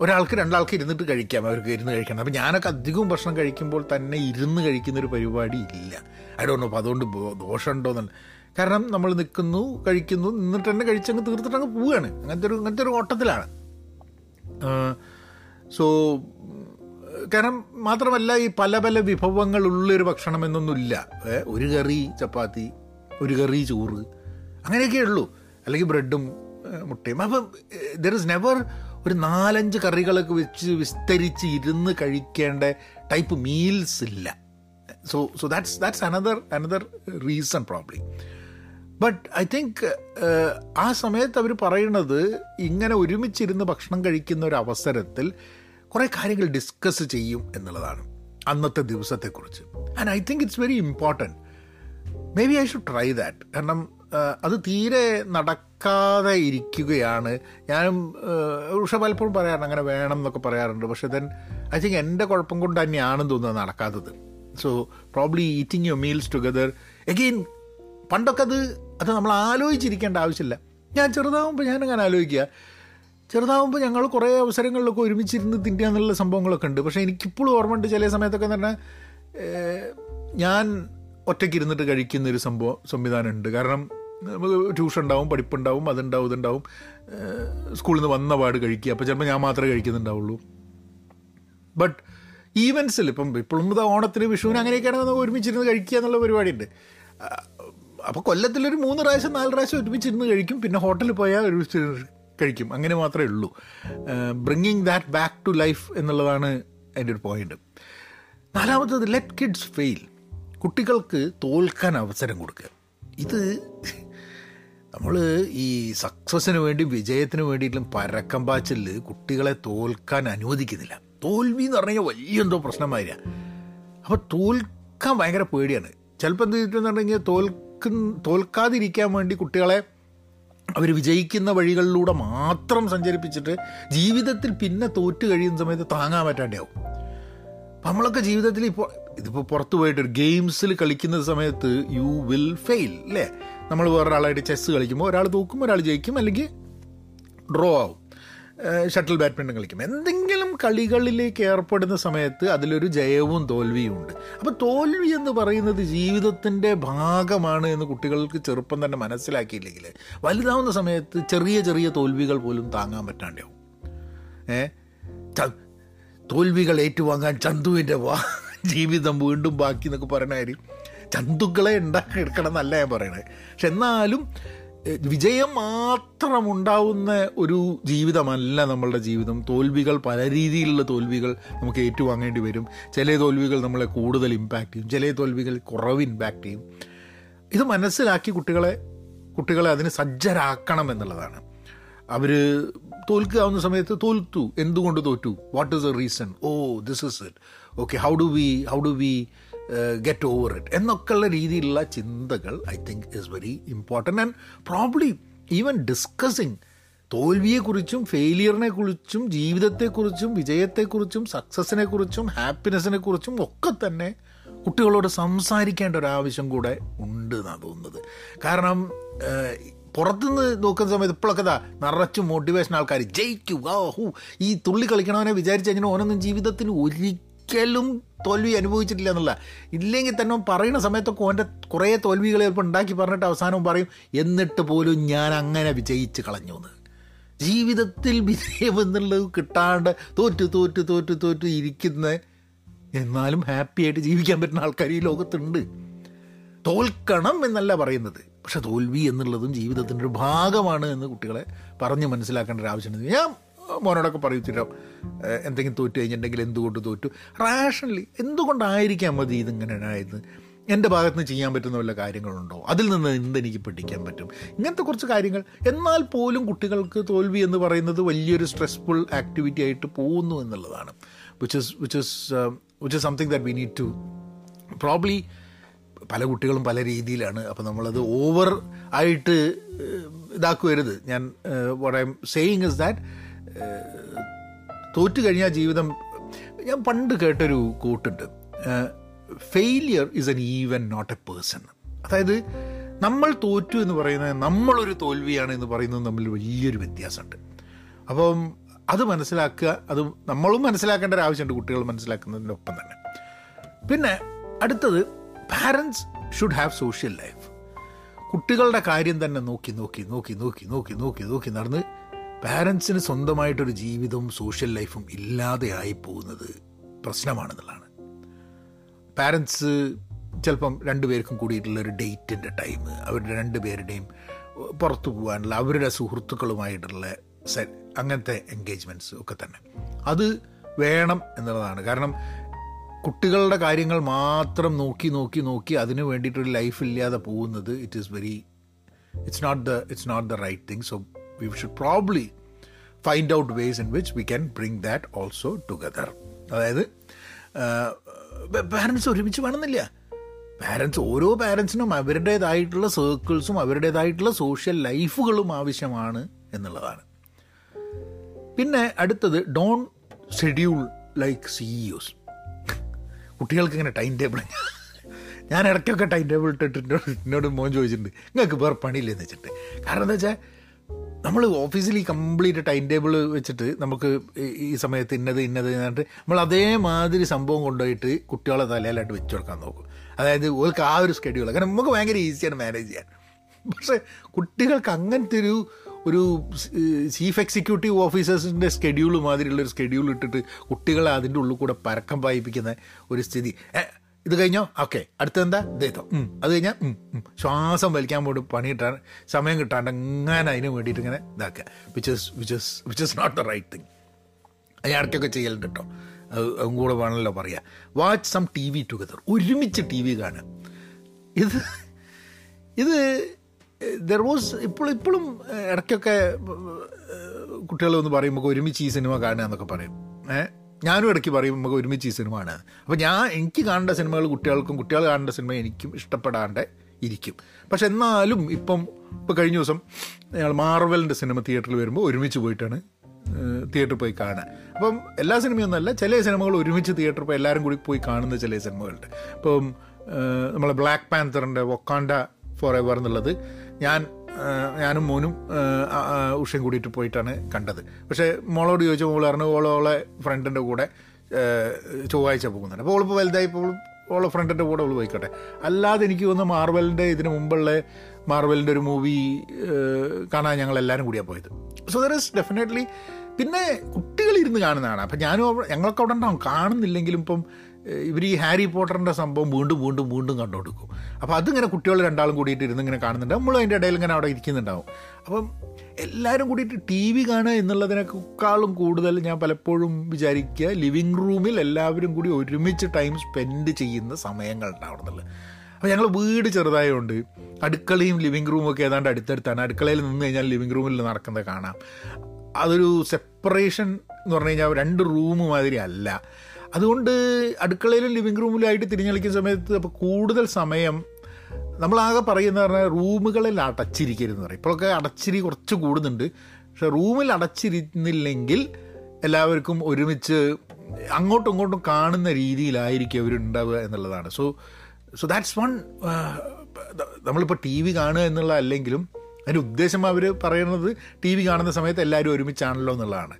[0.00, 2.18] ഒരാൾക്ക് രണ്ടാൾക്ക് ഇരുന്നിട്ട് കഴിക്കാം അവർക്ക് ഇരുന്ന് കഴിക്കണം.
[2.18, 6.02] അപ്പം ഞാനൊക്കെ അധികവും ഭക്ഷണം കഴിക്കുമ്പോൾ തന്നെ ഇരുന്ന് കഴിക്കുന്ന ഒരു പരിപാടി ഇല്ല.
[6.40, 7.04] ഐ ഡോണ്ട് നോ അപ്പോൾ അതുകൊണ്ട്
[7.40, 8.10] ദോഷമുണ്ടോ എന്നല്ല
[8.58, 13.46] കാരണം നമ്മൾ നിൽക്കുന്നു കഴിക്കുന്നു നിന്നിട്ട് തന്നെ കഴിച്ചങ്ങ് തീർത്തിട്ട് അങ്ങ് പോവുകയാണ് അങ്ങനത്തെ ഒരു അങ്ങനത്തെ ഒരു ഓട്ടത്തിലാണ്
[15.70, 15.84] സോ
[17.34, 21.06] കാരണം മാത്രമല്ല ഈ പല പല വിഭവങ്ങളുള്ളൊരു ഭക്ഷണം എന്നൊന്നുമില്ല
[21.46, 22.70] ഒരു കറി ചപ്പാത്തി
[23.22, 24.00] ഒരു കറി ചോറ്
[24.66, 25.24] അങ്ങനെയൊക്കെ ഉള്ളൂ.
[25.66, 26.32] അല്ലെങ്കിൽ ബ്രെഡും
[26.84, 27.22] മുട്ടയും.
[27.22, 27.44] അപ്പം
[27.98, 28.56] ദർ ഇസ് നെവർ
[29.06, 32.64] ഒരു നാലഞ്ച് കറികളൊക്കെ വെച്ച് വിസ്തരിച്ച് ഇരുന്ന് കഴിക്കേണ്ട
[33.12, 34.38] ടൈപ്പ് മീൽസ് ഇല്ല.
[35.04, 36.86] So so that's that's another another
[37.26, 37.98] reason probably
[39.00, 39.98] but I think
[40.78, 45.32] ആ സമയത്ത് അവർ പറയുന്നത് ഇങ്ങനെ ഒരുമിച്ചിരുന്ന് ഭക്ഷണം കഴിക്കുന്ന ഒരു അവസരത്തിൽ
[45.88, 48.02] കുറേ കാര്യങ്ങൾ ഡിസ്കസ് ചെയ്യും എന്നുള്ളതാണ്
[48.48, 49.62] അന്നത്തെ ദിവസത്തെക്കുറിച്ച്.
[49.98, 51.36] And I think it's very important
[52.46, 53.88] maybe I should try that കാരണം
[54.44, 57.38] അത് തീരെ നടക്കാതെ ഇരിക്കുകയാണ്.
[57.70, 58.12] ഞാനും
[58.82, 60.86] പക്ഷെ പലപ്പോഴും പറയാറുണ്ട് അങ്ങനെ വേണം എന്നൊക്കെ പറയാറുണ്ട്.
[60.86, 61.28] പക്ഷെ ദെൻ
[61.74, 64.12] ഐ തിങ്ക് എന്റെ കുഴപ്പം കൊണ്ട് തന്നെയാണെന്ന് തോന്നുന്നത് നടക്കാത്തത്.
[64.60, 66.72] So probably eating your meals together
[67.08, 67.44] again
[68.12, 68.58] പണ്ടൊക്കെ അത്
[69.00, 70.58] അത് നമ്മൾ ആലോചിച്ചിരിക്കേണ്ട ആവശ്യമില്ല.
[70.92, 72.46] ഞാൻ ചെറുതാവുമ്പോൾ ഞാനങ്ങനെ ആലോചിക്കുക.
[73.32, 76.80] ചെറുതാവുമ്പോൾ ഞങ്ങൾ കുറേ അവസരങ്ങളിലൊക്കെ ഒരുമിച്ചിരുന്ന് തിന്നുക എന്നുള്ള സംഭവങ്ങളൊക്കെ ഉണ്ട്.
[76.80, 78.72] പക്ഷേ എനിക്കിപ്പോഴും ഓർമ്മയുണ്ട് ചില സമയത്തൊക്കെ തന്നെ
[80.34, 80.88] ഞാൻ
[81.26, 83.90] ഒറ്റയ്ക്ക് ഇരുന്നിട്ട് കഴിക്കുന്ന ഒരു സംഭവം സംവിധാനമുണ്ട് കാരണം
[84.28, 86.62] നമുക്ക് ട്യൂഷൻ ഉണ്ടാവും പഠിപ്പുണ്ടാവും അതുണ്ടാവും ഇതുണ്ടാവും.
[87.72, 88.92] സ്കൂളിൽ നിന്ന് വന്ന പാട് കഴിക്കുക.
[88.92, 90.40] അപ്പോൾ ചിലപ്പോൾ ഞാൻ മാത്രമേ കഴിക്കുന്നുണ്ടാവുള്ളൂ.
[91.76, 92.00] ബട്ട്
[92.56, 96.64] ഈവൻസിൽ ഇപ്പം ഇപ്പോഴും ഇത് ഓണത്തിന് വിഷുവിന് അങ്ങനെയൊക്കെയാണ് നമുക്ക് ഒരുമിച്ചിരുന്ന് കഴിക്കുക എന്നുള്ള പരിപാടിയുണ്ട്.
[98.08, 100.62] അപ്പോൾ കൊല്ലത്തിലൊരു മൂന്ന് പ്രാവശ്യം നാല് പ്രാവശ്യം ഒരുമിച്ചിരുന്ന് കഴിക്കും.
[100.62, 101.78] പിന്നെ ഹോട്ടലിൽ പോയാൽ ഒരുമിച്ച്
[102.42, 102.74] കഴിക്കും.
[102.74, 103.56] അങ്ങനെ മാത്രമേ ഉള്ളൂ.
[104.34, 106.62] Bringing that back to life എന്നുള്ളതാണ്
[106.96, 107.54] എന്റെ ഒരു പോയിന്റ്
[108.56, 110.00] നാലാമത്തത് ലെറ്റ് കിഡ്സ് ഫെയിൽ
[110.58, 112.68] കുട്ടികൾക്ക് തോൽക്കാൻ അവസരം കൊടുക്കുക.
[113.18, 113.40] ഇത്
[114.94, 121.00] നമ്മൾ ഈ സക്സസ്സിന് വേണ്ടി വിജയത്തിന് വേണ്ടിയിട്ടും പരക്കം പാച്ചിൽ കുട്ടികളെ തോൽക്കാൻ അനുവദിക്കുന്നില്ല.
[121.24, 123.08] തോൽവി എന്ന് പറഞ്ഞു കഴിഞ്ഞാൽ വലിയ എന്തോ പ്രശ്നമായി
[124.04, 125.88] അപ്പോൾ തോൽക്കാൻ ഭയങ്കര പേടിയാണ്.
[126.20, 129.82] ചിലപ്പോൾ എന്ത് ചെയ്തിട്ടെന്ന് പറഞ്ഞു കഴിഞ്ഞാൽ തോൽക്കും തോൽക്കാതിരിക്കാൻ വേണ്ടി കുട്ടികളെ
[130.76, 133.56] അവർ വിജയിക്കുന്ന വഴികളിലൂടെ മാത്രം സഞ്ചരിപ്പിച്ചിട്ട്
[133.92, 136.68] ജീവിതത്തിൽ പിന്നെ തോറ്റു കഴിയുന്ന സമയത്ത് താങ്ങാൻ പറ്റാണ്ടാവും.
[137.86, 143.30] നമ്മളൊക്കെ ജീവിതത്തിൽ ഇപ്പോൾ ഇതിപ്പോൾ പുറത്ത് പോയിട്ട് ഒരു ഗെയിംസിൽ കളിക്കുന്ന സമയത്ത് യു വിൽ ഫെയിൽ അല്ലേ
[143.70, 146.48] നമ്മൾ വേറൊരാളായിട്ട് ചെസ്സ് കളിക്കുമ്പോൾ ഒരാൾ തോക്കും ഒരാൾ ജയിക്കും അല്ലെങ്കിൽ
[147.56, 148.04] ഡ്രോ ആവും.
[148.88, 149.82] ഷട്ടിൽ ബാഡ്മിന്റൺ കളിക്കും.
[149.82, 154.12] എന്തെങ്കിലും കളികളിലേക്ക് ഏർപ്പെടുന്ന സമയത്ത് അതിലൊരു ജയവും തോൽവിയും ഉണ്ട്.
[154.12, 159.82] അപ്പോൾ തോൽവി എന്ന് പറയുന്നത് ജീവിതത്തിന്റെ ഭാഗമാണ് എന്ന് കുട്ടികൾക്ക് ചെറുപ്പം തന്നെ മനസ്സിലാക്കിയില്ലെങ്കിൽ
[160.24, 163.54] വലുതാവുന്ന സമയത്ത് ചെറിയ ചെറിയ തോൽവികൾ പോലും താങ്ങാൻ പറ്റാണ്ടാവും.
[164.52, 164.66] ഏ?
[166.32, 168.18] തോൽവികൾ ഏറ്റുവാങ്ങാൻ ചന്തുവിന്റെ വാ
[168.66, 170.58] ജീവിതം വീണ്ടും ബാക്കി എന്നൊക്കെ പറയുന്ന കാര്യം
[171.14, 174.28] ചന്തുക്കളെ ഉണ്ടാക്കി എടുക്കണം എന്നല്ല ഞാൻ പറയണത് പക്ഷെ എന്നാലും
[175.00, 179.44] വിജയം മാത്രം ഉണ്ടാവുന്ന ഒരു ജീവിതമല്ല നമ്മളുടെ ജീവിതം.
[179.48, 182.66] തോൽവികൾ പല രീതിയിലുള്ള തോൽവികൾ നമുക്ക് ഏറ്റുവാങ്ങേണ്ടി വരും.
[182.94, 184.88] ചില തോൽവികൾ നമ്മളെ കൂടുതൽ ഇമ്പാക്റ്റ് ചെയ്യും.
[184.88, 186.62] ചില തോൽവികൾ കുറവ് ഇമ്പാക്റ്റ് ചെയ്യും.
[187.54, 188.76] ഇത് മനസ്സിലാക്കി കുട്ടികളെ
[189.36, 191.40] കുട്ടികളെ അതിന് സജ്ജരാക്കണം എന്നുള്ളതാണ്.
[192.10, 192.30] അവർ
[193.10, 194.52] തോൽക്കാവുന്ന സമയത്ത് തോൽത്തു.
[194.58, 195.36] എന്തുകൊണ്ട് തോറ്റു?
[195.54, 197.40] What is a reason oh this is it
[197.78, 199.28] okay how do we how do we
[200.00, 204.32] get over it എന്നൊക്കെയുള്ള രീതിയിലുള്ള ചിന്തകൾ I think is very important and
[204.66, 205.18] probably
[205.52, 206.56] even discussing
[207.14, 214.14] തോൽവിയെക്കുറിച്ചും ഫെയിലിയറിനെ കുറിച്ചും ജീവിതത്തെക്കുറിച്ചും വിജയത്തെക്കുറിച്ചും സക്സസ്സിനെക്കുറിച്ചും ഹാപ്പിനെസ്സിനെക്കുറിച്ചും ഒക്കെ തന്നെ
[214.66, 218.02] കുട്ടികളോട് സംസാരിക്കേണ്ട ഒരു ആവശ്യം കൂടെ ഉണ്ട് എന്നാണ് തോന്നുന്നത്.
[218.44, 218.90] കാരണം
[219.96, 225.70] പുറത്തുനിന്ന് നോക്കുന്ന സമയത്ത് ഇപ്പോഴൊക്കെ ഇതാ നിറച്ച് മോട്ടിവേഷൻ ആൾക്കാർ ജയിക്കൂ ആ ഹൂ ഈ തുള്ളി കളിക്കണവനെ വിചാരിച്ചു
[225.70, 227.33] കഴിഞ്ഞാൽ ഓനൊന്നും ജീവിതത്തിന് ഒരിക്കലും
[228.26, 229.38] തോൽവി അനുഭവിച്ചിട്ടില്ല എന്നുള്ള.
[229.72, 235.34] ഇല്ലെങ്കിൽ തന്നെ പറയുന്ന സമയത്തൊക്കെ ഓന്റെ കുറേ തോൽവികൾ ചിലപ്പോൾ ഉണ്ടാക്കി പറഞ്ഞിട്ട് അവസാനം പറയും എന്നിട്ട് പോലും ഞാൻ
[235.34, 236.84] അങ്ങനെ വിജയിച്ച് കളഞ്ഞു എന്ന്
[237.44, 242.18] ജീവിതത്തിൽ വിജയം എന്നുള്ളത് കിട്ടാണ്ട് തോറ്റു തോറ്റ് തോറ്റു തോറ്റു ഇരിക്കുന്ന
[242.94, 245.58] എന്നാലും ഹാപ്പി ആയിട്ട് ജീവിക്കാൻ പറ്റുന്ന ആൾക്കാർ ഈ ലോകത്തുണ്ട്.
[246.66, 248.34] തോൽക്കണം എന്നല്ല പറയുന്നത്.
[248.44, 251.44] പക്ഷെ തോൽവി എന്നുള്ളതും ജീവിതത്തിന്റെ ഒരു ഭാഗമാണ് എന്ന് കുട്ടികളെ
[251.82, 253.04] പറഞ്ഞ് മനസ്സിലാക്കേണ്ട ഒരു ആവശ്യമുണ്ട്.
[253.04, 253.34] ഞാൻ
[253.82, 254.60] മോനോടൊക്കെ പറയത്തില്ല
[255.44, 257.08] എന്തെങ്കിലും തോറ്റു കഴിഞ്ഞിട്ടുണ്ടെങ്കിൽ എന്തുകൊണ്ട് തോറ്റു?
[257.40, 260.22] റാഷണലി എന്തുകൊണ്ടായിരിക്കാം മതി ഇതിങ്ങനെ ആയത്?
[260.68, 262.64] എന്റെ ഭാഗത്ത് നിന്ന് ചെയ്യാൻ പറ്റുന്ന വല്ല കാര്യങ്ങളുണ്ടോ?
[262.68, 264.28] അതിൽ നിന്ന് എന്തെനിക്ക് പഠിക്കാൻ പറ്റും?
[264.58, 265.44] ഇങ്ങനത്തെ കുറച്ച് കാര്യങ്ങൾ.
[265.68, 270.92] എന്നാൽ പോലും കുട്ടികൾക്ക് തോൽവി എന്ന് പറയുന്നത് വലിയൊരു സ്ട്രെസ്ഫുൾ ആക്ടിവിറ്റി ആയിട്ട് പോകുന്നു എന്നുള്ളതാണ്.
[271.40, 272.32] Which is which is
[272.82, 273.86] which is something that we need to
[274.82, 275.24] probably
[276.12, 277.46] പല കുട്ടികളും പല രീതിയിലാണ്.
[277.46, 278.50] അപ്പോൾ നമ്മളത് ഓവർ
[278.94, 279.36] ആയിട്ട്
[280.34, 281.32] ഇതാക്കുവരുത് ഞാൻ
[281.70, 283.23] what I am saying is that
[284.96, 285.86] തോറ്റു കഴിഞ്ഞാൽ ജീവിതം.
[286.68, 288.24] ഞാൻ പണ്ട് കേട്ടൊരു കൂട്ടുണ്ട്
[289.52, 291.62] failure is an even not a person
[292.06, 292.36] അതായത്
[293.04, 297.36] നമ്മൾ തോറ്റു എന്ന് പറയുന്നത് നമ്മളൊരു തോൽവിയാണ് എന്ന് പറയുന്നത് തമ്മിൽ വലിയൊരു വ്യത്യാസമുണ്ട്.
[298.10, 298.38] അപ്പം
[298.90, 302.96] അത് മനസ്സിലാക്കുക അത് നമ്മളും മനസ്സിലാക്കേണ്ട ഒരു ആവശ്യമുണ്ട് കുട്ടികൾ മനസ്സിലാക്കുന്നതിന്റെ ഒപ്പം തന്നെ.
[303.90, 304.12] പിന്നെ
[304.62, 305.00] അടുത്തത്
[305.52, 306.02] parents
[306.38, 307.44] should have social life
[308.32, 311.82] കുട്ടികളുടെ കാര്യം തന്നെ നോക്കി നോക്കി നോക്കി നോക്കി നോക്കി നോക്കി നോക്കി നടന്ന്
[312.44, 316.62] പാരൻസിന് സ്വന്തമായിട്ടൊരു ജീവിതവും സോഷ്യൽ ലൈഫും ഇല്ലാതെയായി പോകുന്നത്
[317.06, 317.86] പ്രശ്നമാണെന്നുള്ളതാണ്.
[319.18, 319.94] പാരൻസ്
[320.44, 324.06] ചിലപ്പം രണ്ടുപേർക്കും കൂടിയിട്ടുള്ള ഒരു ഡേറ്റിന്റെ ടൈം അവരുടെ രണ്ടുപേരുടെയും
[324.80, 327.66] പുറത്തു പോകാനുള്ള അവരുടെ സുഹൃത്തുക്കളുമായിട്ടുള്ള സെ
[327.98, 329.60] അങ്ങനത്തെ എൻഗേജ്മെന്റ്സ് ഒക്കെ തന്നെ.
[330.04, 330.42] അത്
[330.78, 331.82] വേണം എന്നുള്ളതാണ്.
[331.82, 332.14] കാരണം
[333.06, 338.44] കുട്ടികളുടെ കാര്യങ്ങൾ മാത്രം നോക്കി നോക്കി നോക്കി അതിന് വേണ്ടിയിട്ടൊരു ലൈഫ് ഇല്ലാതെ പോകുന്നത് it is very
[339.14, 341.04] it's not the it's not the right thing so
[341.46, 342.30] we should probably
[343.06, 346.08] find out ways in which we can bring that also together
[346.52, 346.82] അതായത്
[348.72, 349.90] പാരൻസ് ഒരുമിച്ച് വേണമെന്നില്ല.
[350.60, 357.02] പാരൻസ് ഓരോ പാരൻസിനും അവരുടേതായിട്ടുള്ള സർക്കിൾസും അവരുടേതായിട്ടുള്ള സോഷ്യൽ ലൈഫുകളും ആവശ്യമാണ് എന്നുള്ളതാണ്.
[358.58, 359.86] പിന്നെ അടുത്തത് ഡോൺ
[360.40, 360.78] ഷെഡ്യൂൾ
[361.18, 362.12] ലൈക്ക് സിഇഒസ്
[363.40, 364.40] കുട്ടികൾക്ക് ഇങ്ങനെ ടൈം ടേബിൾ
[365.50, 369.50] ഞാൻ ഇടയ്ക്കൊക്കെ ടൈം ടേബിൾ ഇട്ടിട്ട് എന്നോട് മോൻ ചോദിച്ചിട്ടുണ്ട് നിങ്ങൾക്ക് വേറെ പണിയില്ലെന്ന് വെച്ചിട്ട്.
[369.86, 370.36] കാരണം എന്താ വെച്ചാൽ
[371.24, 374.08] നമ്മൾ ഓഫീസിൽ ഈ കംപ്ലീറ്റ് ടൈം ടേബിൾ വെച്ചിട്ട് നമുക്ക്
[374.68, 379.86] ഈ സമയത്ത് ഇന്നത് ഇന്നത് എന്നിട്ട് നമ്മൾ അതേമാതിരി സംഭവം കൊണ്ടുപോയിട്ട് കുട്ടികളെ തലയിലായിട്ട് വെച്ച് കൊടുക്കാൻ നോക്കും.
[380.18, 383.06] അതായത് ഓർക്ക് ആ ഒരു സ്കെഡ്യൂൾ കാരണം നമുക്ക് ഭയങ്കര ഈസിയാണ് മാനേജ് ചെയ്യാൻ.
[383.64, 383.96] പക്ഷേ
[384.36, 385.54] കുട്ടികൾക്ക് അങ്ങനത്തെ ഒരു
[386.06, 386.22] ഒരു
[387.16, 392.74] ചീഫ് എക്സിക്യൂട്ടീവ് ഓഫീസേഴ്സിന്റെ സ്കെഡ്യൂൾ മാതിരിയുള്ള ഒരു സ്കെഡ്യൂൾ ഇട്ടിട്ട് കുട്ടികളെ അതിന്റെ ഉള്ളിൽ കൂടെ പരക്കം പായിപ്പിക്കുന്ന
[393.10, 393.52] ഒരു സ്ഥിതി.
[394.26, 394.62] ഇത് കഴിഞ്ഞോ?
[394.80, 395.00] ഓക്കെ.
[395.20, 395.60] അടുത്തെന്താ?
[396.12, 396.26] ഉം.
[396.44, 396.76] അത് കഴിഞ്ഞാൽ
[397.42, 398.94] ശ്വാസം വലിക്കാൻ പോയിട്ട് പണി കിട്ടാൻ
[399.28, 401.64] സമയം കിട്ടാണ്ട് അങ്ങനെ അതിന് വേണ്ടിയിട്ട് ഇങ്ങനെ ഇതാക്കുക
[401.96, 403.86] which is which is which is not the right thing
[404.78, 405.84] അത് ഇടയ്ക്കൊക്കെ ചെയ്യലുണ്ട് കേട്ടോ
[406.58, 407.60] അതും കൂടെ വേണമല്ലോ പറയുക
[407.96, 410.44] watch some T V together ഒരുമിച്ച് ടി വി കാണുക.
[411.36, 411.58] ഇത്
[412.76, 412.96] ഇത്
[414.00, 415.24] ദർ വാസ് ഇപ്പോൾ ഇപ്പോഴും
[415.72, 416.16] ഇടയ്ക്കൊക്കെ
[417.66, 419.94] കുട്ടികൾ ഒന്ന് പറയും ഒരുമിച്ച് ഈ സിനിമ കാണുക എന്നൊക്കെ പറയും.
[420.32, 420.48] ഏഹ്
[420.84, 422.54] ഞാനും ഇടയ്ക്ക് പറയും നമുക്ക് ഒരുമിച്ച് ഈ സിനിമയാണ്.
[422.84, 426.68] അപ്പോൾ ഞാൻ എനിക്ക് കാണേണ്ട സിനിമകൾ കുട്ടികൾക്കും കുട്ടികൾ കാണേണ്ട സിനിമ എനിക്കും ഇഷ്ടപ്പെടാണ്ട്
[427.02, 427.34] ഇരിക്കും.
[427.72, 429.80] പക്ഷെ എന്നാലും ഇപ്പം ഇപ്പോൾ കഴിഞ്ഞ ദിവസം
[430.32, 432.80] ഞങ്ങൾ മാർവലിന്റെ സിനിമ തിയേറ്ററിൽ വരുമ്പോൾ ഒരുമിച്ച് പോയിട്ടാണ്
[433.74, 434.44] തിയേറ്ററിൽ പോയി കാണുക
[434.76, 439.06] അപ്പം എല്ലാ സിനിമയൊന്നുമല്ല ചില സിനിമകൾ ഒരുമിച്ച് തിയേറ്ററിൽ പോയി എല്ലാവരും കൂടി പോയി കാണുന്ന ചില സിനിമകളുണ്ട്.
[439.36, 439.74] ഇപ്പം
[440.52, 442.10] നമ്മളെ ബ്ലാക്ക് പാന്തറിന്റെ വൊക്കാണ്ട
[442.56, 443.36] ഫോർ എവർ എന്നുള്ളത്
[443.82, 444.06] ഞാൻ
[444.80, 445.32] ഞാനും മോനും
[446.42, 447.80] ഉഷയും കൂടിയിട്ട് പോയിട്ടാണ് കണ്ടത്.
[448.08, 450.86] പക്ഷേ മോളോട് ചോദിച്ച മോൾ പറഞ്ഞു ഓളോളെ ഫ്രണ്ടിന്റെ കൂടെ
[452.12, 452.82] ചൊവ്വാഴ്ച പോകുന്നുണ്ട്.
[452.82, 453.68] അപ്പോൾ ഓളിപ്പോൾ വലുതായപ്പോൾ
[454.14, 455.28] ഓളെ ഫ്രണ്ടിന്റെ കൂടെ അവൾ പോയിക്കോട്ടെ.
[455.64, 457.70] അല്ലാതെ എനിക്ക് തോന്നുന്നു മാർവലിന്റെ ഇതിന് മുമ്പുള്ള
[458.28, 459.16] മാർവലിന്റെ ഒരു മൂവി
[460.34, 461.48] കാണാൻ ഞങ്ങൾ എല്ലാവരും കൂടിയാണ് പോയത്.
[461.92, 462.84] സോ ദർ ഇസ് ഡെഫിനറ്റ്ലി
[463.38, 463.62] പിന്നെ
[463.94, 465.00] കുട്ടികളിരുന്ന് കാണുന്നതാണ്.
[465.00, 466.38] അപ്പം ഞാനും ഞങ്ങളൊക്കെ അവിടെ ഉണ്ടാവും.
[466.46, 467.40] കാണുന്നില്ലെങ്കിലും ഇപ്പം
[467.88, 470.88] ഇവർ ഈ ഹാരി പോട്ടറിന്റെ സംഭവം വീണ്ടും വീണ്ടും വീണ്ടും കണ്ടുകൊടുക്കും.
[471.22, 474.84] അപ്പോൾ അതിങ്ങനെ കുട്ടികൾ രണ്ടാളും കൂടിയിട്ട് ഇരുന്ന് ഇങ്ങനെ കാണുന്നുണ്ട് നമ്മളും അതിന്റെ ഇടയിൽ ഇങ്ങനെ അവിടെ ഇരിക്കുന്നുണ്ടാവും.
[475.26, 475.50] അപ്പം
[475.98, 482.86] എല്ലാവരും കൂടിയിട്ട് ടി വി കാണുക എന്നുള്ളതിനേക്കാളും കൂടുതൽ ഞാൻ പലപ്പോഴും വിചാരിക്കുക ലിവിങ് റൂമിൽ എല്ലാവരും കൂടി ഒരുമിച്ച്
[482.96, 485.26] ടൈം സ്പെൻഡ് ചെയ്യുന്ന സമയങ്ങൾ ഉണ്ടാവണമെന്നുള്ളത്
[485.74, 487.22] അപ്പോൾ ഞങ്ങൾ വീട് ചെറുതായതുകൊണ്ട്
[487.62, 489.60] അടുക്കളയും ലിവിങ് റൂമും ഒക്കെ ഏതാണ്ട് അടുത്തടുത്താണ്.
[489.60, 491.74] അടുക്കളയിൽ നിന്ന് കഴിഞ്ഞാൽ ലിവിങ് റൂമിൽ നടക്കുന്നത് കാണാം.
[492.56, 496.22] അതൊരു സെപ്പറേഷൻ എന്ന് പറഞ്ഞു കഴിഞ്ഞാൽ രണ്ട് റൂം മാതിരി അല്ല.
[496.74, 497.10] അതുകൊണ്ട്
[497.60, 501.04] അടുക്കളയിലും ലിവിങ് റൂമിലായിട്ട് തിരിഞ്ഞളിക്കുന്ന സമയത്ത് അപ്പോൾ കൂടുതൽ സമയം
[501.78, 504.58] നമ്മളാകെ പറയുന്ന പറഞ്ഞാൽ റൂമുകളിൽ അടച്ചിരിക്കരുതെന്ന് പറയും.
[504.58, 506.24] ഇപ്പോഴൊക്കെ അടച്ചിരി കുറച്ച് കൂടുന്നുണ്ട്.
[506.32, 508.68] പക്ഷെ റൂമിൽ അടച്ചിരുന്നില്ലെങ്കിൽ
[509.24, 510.38] എല്ലാവർക്കും ഒരുമിച്ച്
[511.12, 514.30] അങ്ങോട്ടും ഇങ്ങോട്ടും കാണുന്ന രീതിയിലായിരിക്കും അവരുണ്ടാവുക എന്നുള്ളതാണ്.
[514.30, 514.56] സോ
[515.14, 515.80] സോ ദാറ്റ്സ് വൺ
[517.24, 522.32] നമ്മളിപ്പോൾ ടി വി കാണുക എന്നുള്ള അല്ലെങ്കിലും അതിന്റെ ഉദ്ദേശം അവർ പറയുന്നത് ടി വി കാണുന്ന സമയത്ത് എല്ലാവരും
[522.32, 523.36] ഒരുമിച്ചാണല്ലോ എന്നുള്ളതാണ്.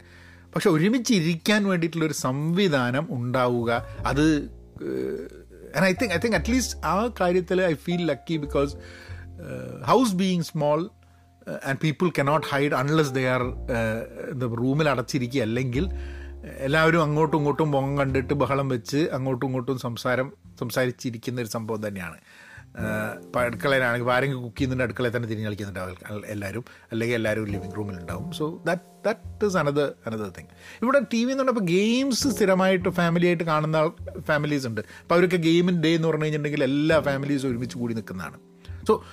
[0.55, 4.27] പക്ഷെ ഒരുമിച്ച് ഇരിക്കാൻ വേണ്ടിയിട്ടുള്ളൊരു സംവിധാനം ഉണ്ടാവുക അത്
[5.77, 8.77] and I think I think at least ആ കാര്യത്തിൽ I feel lucky because
[9.85, 10.91] house being small
[11.65, 13.43] and people cannot hide unless they are
[14.31, 15.43] എന്താ റൂമിൽ അടച്ചിരിക്കുക.
[15.43, 15.91] അല്ലെങ്കിൽ
[16.59, 22.19] എല്ലാവരും അങ്ങോട്ടും ഇങ്ങോട്ടും മുഖം കണ്ടിട്ട് ബഹളം വെച്ച് അങ്ങോട്ടും ഇങ്ങോട്ടും സംസാരം സംസാരിച്ചിരിക്കുന്ന ഒരു സംഭവം തന്നെയാണ്.
[23.25, 26.65] ഇപ്പോൾ അടുക്കളയിലാണെങ്കിൽ ഇപ്പോൾ ആരെങ്കിലും കുക്ക് ചെയ്യുന്നുണ്ട് അടുക്കളയിൽ തന്നെ തിരിഞ്ഞ് കളിക്കുന്നുണ്ടാവും എല്ലാവരും.
[26.93, 30.47] അല്ലെങ്കിൽ എല്ലാവരും living റൂമിലുണ്ടാവും so that that is another another thing
[30.83, 34.81] ഇവിടെ ടി വി എന്ന് പറഞ്ഞപ്പോൾ ഗെയിംസ് സ്ഥിരമായിട്ട് ഫാമിലി ആയിട്ട് കാണുന്ന ഫാമിലീസ് ഉണ്ട്.
[34.81, 38.39] അപ്പോൾ അവരൊക്കെ ഗെയിമിൻ ഡേ എന്ന് പറഞ്ഞു കഴിഞ്ഞിട്ടുണ്ടെങ്കിൽ എല്ലാ ഫാമിലീസും ഒരുമിച്ച് കൂടി നിൽക്കുന്നതാണ്.
[38.89, 39.05] സോ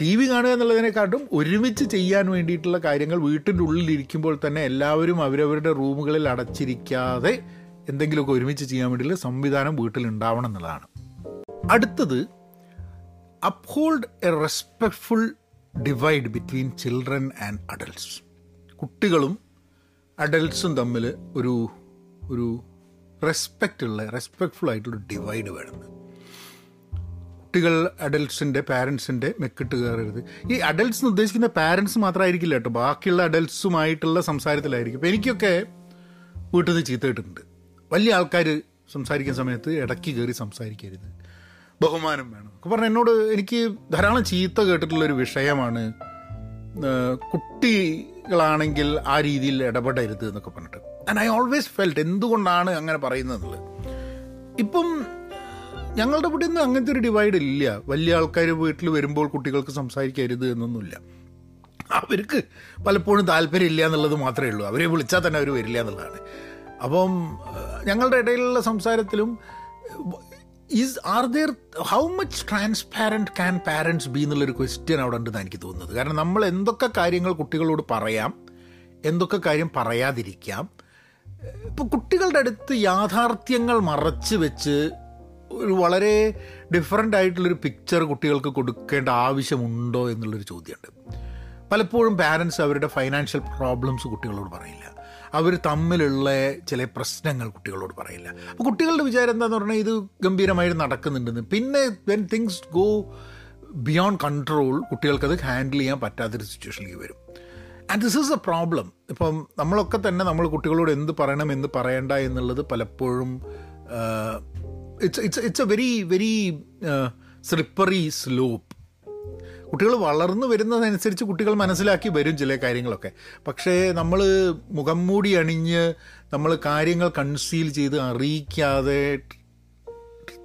[0.00, 7.42] ടി വി കാണുക എന്നുള്ളതിനെക്കാട്ടും ഒരുമിച്ച് ചെയ്യാൻ വേണ്ടിയിട്ടുള്ള കാര്യങ്ങൾ വീട്ടിന്റെ ഉള്ളിലിരിക്കുമ്പോൾ തന്നെ എല്ലാവരും അവരവരുടെ റൂമുകളിൽ അടച്ചിരിക്കാതെ
[7.88, 10.86] എന്തെങ്കിലുമൊക്കെ ഒരുമിച്ച് ചെയ്യാൻ വേണ്ടിയുള്ള സംവിധാനം വീട്ടിൽ ഉണ്ടാവണം എന്നുള്ളതാണ്.
[11.70, 12.39] അടുത്തത്
[13.44, 15.30] uphold a respectful
[15.82, 18.22] divide between children and adults
[18.76, 19.38] കുട്ടികളും
[20.18, 21.68] അഡൽട്സും തമ്മിൽ ഒരു
[22.30, 22.64] ഒരു
[23.26, 25.80] റെസ്പെക്റ്റ് ഉള്ള റെസ്പെക്ട്ഫുൾ ആയിട്ടുള്ള ഡിവൈഡ് വേണം.
[27.40, 30.52] കുട്ടികൾ അഡൽട്സിന്റെ പാരൻസിന്റെ മെക്കിട്ട് കയറരുത്.
[30.52, 32.70] ഈ അഡൽട്സ് എന്ന് ഉദ്ദേശിക്കുന്ന പാരൻസ് മാത്രമായിരിക്കില്ല കേട്ടോ.
[32.70, 34.98] ബാക്കിയുള്ള അഡൽട്സുമായിട്ടുള്ള സംസാരത്തിലായിരിക്കും.
[34.98, 35.66] അപ്പോൾ എനിക്കൊക്കെ
[36.54, 37.40] വീട്ടിൽ നിന്ന് ചീത്ത കിട്ടുന്നുണ്ട്
[37.92, 41.19] വലിയ ആൾക്കാർ സംസാരിക്കുന്ന സമയത്ത് ഇടയ്ക്ക് കയറി സംസാരിക്കരുത്.
[41.82, 42.48] ബഹുമാനം വേണം.
[42.56, 43.60] ഒക്കെ പറഞ്ഞാൽ എന്നോട് എനിക്ക്
[43.92, 45.82] ധാരാളം ചീത്ത കേട്ടിട്ടുള്ളൊരു വിഷയമാണ്
[47.32, 50.80] കുട്ടികളാണെങ്കിൽ ആ രീതിയിൽ ഇടപെടരുത് എന്നൊക്കെ പറഞ്ഞിട്ട്.
[51.08, 53.64] ആൻഡ് ഐ ഓൾവേസ് ഫെൽറ്റ് എന്തുകൊണ്ടാണ് അങ്ങനെ പറയുന്നത് എന്നുള്ളത്
[54.58, 54.88] ഇപ്പം
[55.94, 57.80] ഞങ്ങളുടെ വീട്ടിൽ നിന്ന് അങ്ങനത്തെ ഒരു ഡിവൈഡ് ഇല്ല.
[57.84, 60.96] വലിയ ആൾക്കാർ വീട്ടിൽ വരുമ്പോൾ കുട്ടികൾക്ക് സംസാരിക്കരുത് എന്നൊന്നുമില്ല.
[61.92, 62.40] അവർക്ക്
[62.84, 64.66] പലപ്പോഴും താല്പര്യമില്ല എന്നുള്ളത് മാത്രമേ ഉള്ളൂ.
[64.66, 66.20] അവരെ വിളിച്ചാൽ തന്നെ അവർ വരില്ല എന്നുള്ളതാണ്.
[66.84, 67.10] അപ്പം
[67.84, 69.30] ഞങ്ങളുടെ ഇടയിലുള്ള സംസാരത്തിലും
[70.72, 75.96] is are there how much transparent can parents be എന്നുള്ളൊരു ക്വസ്റ്റ്യൻ അവിടെ ഉണ്ടെന്ന് എനിക്ക് തോന്നുന്നത്.
[75.96, 78.34] കാരണം നമ്മൾ എന്തൊക്കെ കാര്യങ്ങൾ കുട്ടികളോട് പറയാം
[79.04, 80.70] എന്തൊക്കെ കാര്യം പറയാതിരിക്കാം
[81.54, 84.90] ഇപ്പോൾ കുട്ടികളുടെ അടുത്ത് യാഥാർത്ഥ്യങ്ങൾ മറച്ച് വെച്ച്
[85.52, 86.40] ഒരു വളരെ
[86.74, 90.88] ഡിഫറെന്റ് ആയിട്ടുള്ളൊരു പിക്ചർ കുട്ടികൾക്ക് കൊടുക്കേണ്ട ആവശ്യമുണ്ടോ എന്നുള്ളൊരു ചോദ്യമുണ്ട്.
[91.72, 94.89] പലപ്പോഴും പാരൻസ് അവരുടെ ഫൈനാൻഷ്യൽ പ്രോബ്ലംസ് കുട്ടികളോട് പറയില്ല.
[95.34, 96.28] അവർ തമ്മിലുള്ള
[96.70, 98.28] ചില പ്രശ്നങ്ങൾ കുട്ടികളോട് പറയില്ല.
[98.50, 101.40] അപ്പോൾ കുട്ടികളുടെ വിചാരം എന്താന്ന് പറഞ്ഞാൽ ഇത് ഗംഭീരമായിട്ട് നടക്കുന്നുണ്ടെന്ന്.
[101.40, 103.14] പിന്നെ when things go
[103.74, 107.18] beyond control കുട്ടികൾക്കത് handle ചെയ്യാൻ പറ്റാത്തൊരു സിറ്റുവേഷനിലേക്ക് വരും.
[107.90, 112.62] And this is a problem ഇപ്പം നമ്മളൊക്കെ തന്നെ നമ്മൾ കുട്ടികളോട് എന്ത് പറയണം എന്ന് പറയണ്ട എന്നുള്ളത്
[112.72, 113.30] പലപ്പോഴും
[115.02, 116.34] it's it's it's a very very
[117.42, 118.79] slippery slope
[119.72, 123.12] കുട്ടികൾ വളർന്നു വരുന്നതനുസരിച്ച് കുട്ടികൾ മനസ്സിലാക്കി വരും ചില കാര്യങ്ങളൊക്കെ.
[123.46, 124.22] പക്ഷേ നമ്മൾ
[124.70, 125.94] മുഖം മൂടി അണിഞ്ഞ്
[126.32, 129.18] നമ്മൾ കാര്യങ്ങൾ കൺസീൽ ചെയ്ത് അറിയിക്കാതെ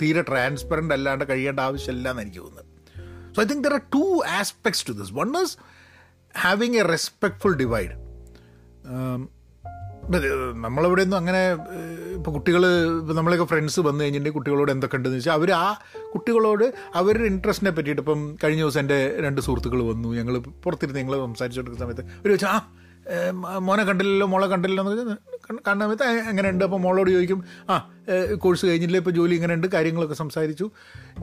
[0.02, 2.66] തീരെ ട്രാൻസ്പെറന്റ് അല്ലാണ്ട് കഴിയേണ്ട ആവശ്യമില്ല എന്ന് എനിക്ക് തോന്നുന്നത്.
[3.36, 5.58] So I think there are two aspects to this one is
[6.38, 8.06] having a respectful divide
[10.66, 11.52] നമ്മളവിടെ ഒന്നും അങ്ങനെ
[12.16, 12.64] ഇപ്പോൾ കുട്ടികൾ
[13.00, 15.80] ഇപ്പോൾ നമ്മളൊക്കെ ഫ്രണ്ട്സ് വന്നു കഴിഞ്ഞിട്ടുണ്ടെങ്കിൽ കുട്ടികളോട് എന്തൊക്കെ ഉണ്ടെന്ന് വെച്ചാൽ അവർ ആ
[16.14, 20.14] കുട്ടികളോട് അവരുടെ ഇൻട്രസ്റ്റിനെ പറ്റിയിട്ട് ഇപ്പം കഴിഞ്ഞ ദിവസം എന്റെ രണ്ട് സുഹൃത്തുക്കൾ വന്നു.
[20.14, 25.16] ഞങ്ങൾ പുറത്തിരുന്ന് ഞങ്ങൾ സംസാരിച്ചുകൊണ്ടിരിക്കുന്ന സമയത്ത് ഒരു ചോദിച്ചാൽ ആ മോനെ കണ്ടില്ലല്ലോ മോളെ കണ്ടില്ലല്ലോ എന്ന്
[25.66, 26.64] കാണുന്ന സമയത്ത് എങ്ങനെയുണ്ട്?
[26.64, 27.78] അപ്പോൾ മോളോട് ചോദിക്കും ആ
[28.38, 30.72] കോഴ്സ് കഴിഞ്ഞില്ല ഇപ്പോൾ ജോലി ഇങ്ങനെയുണ്ട് കാര്യങ്ങളൊക്കെ സംസാരിച്ചു.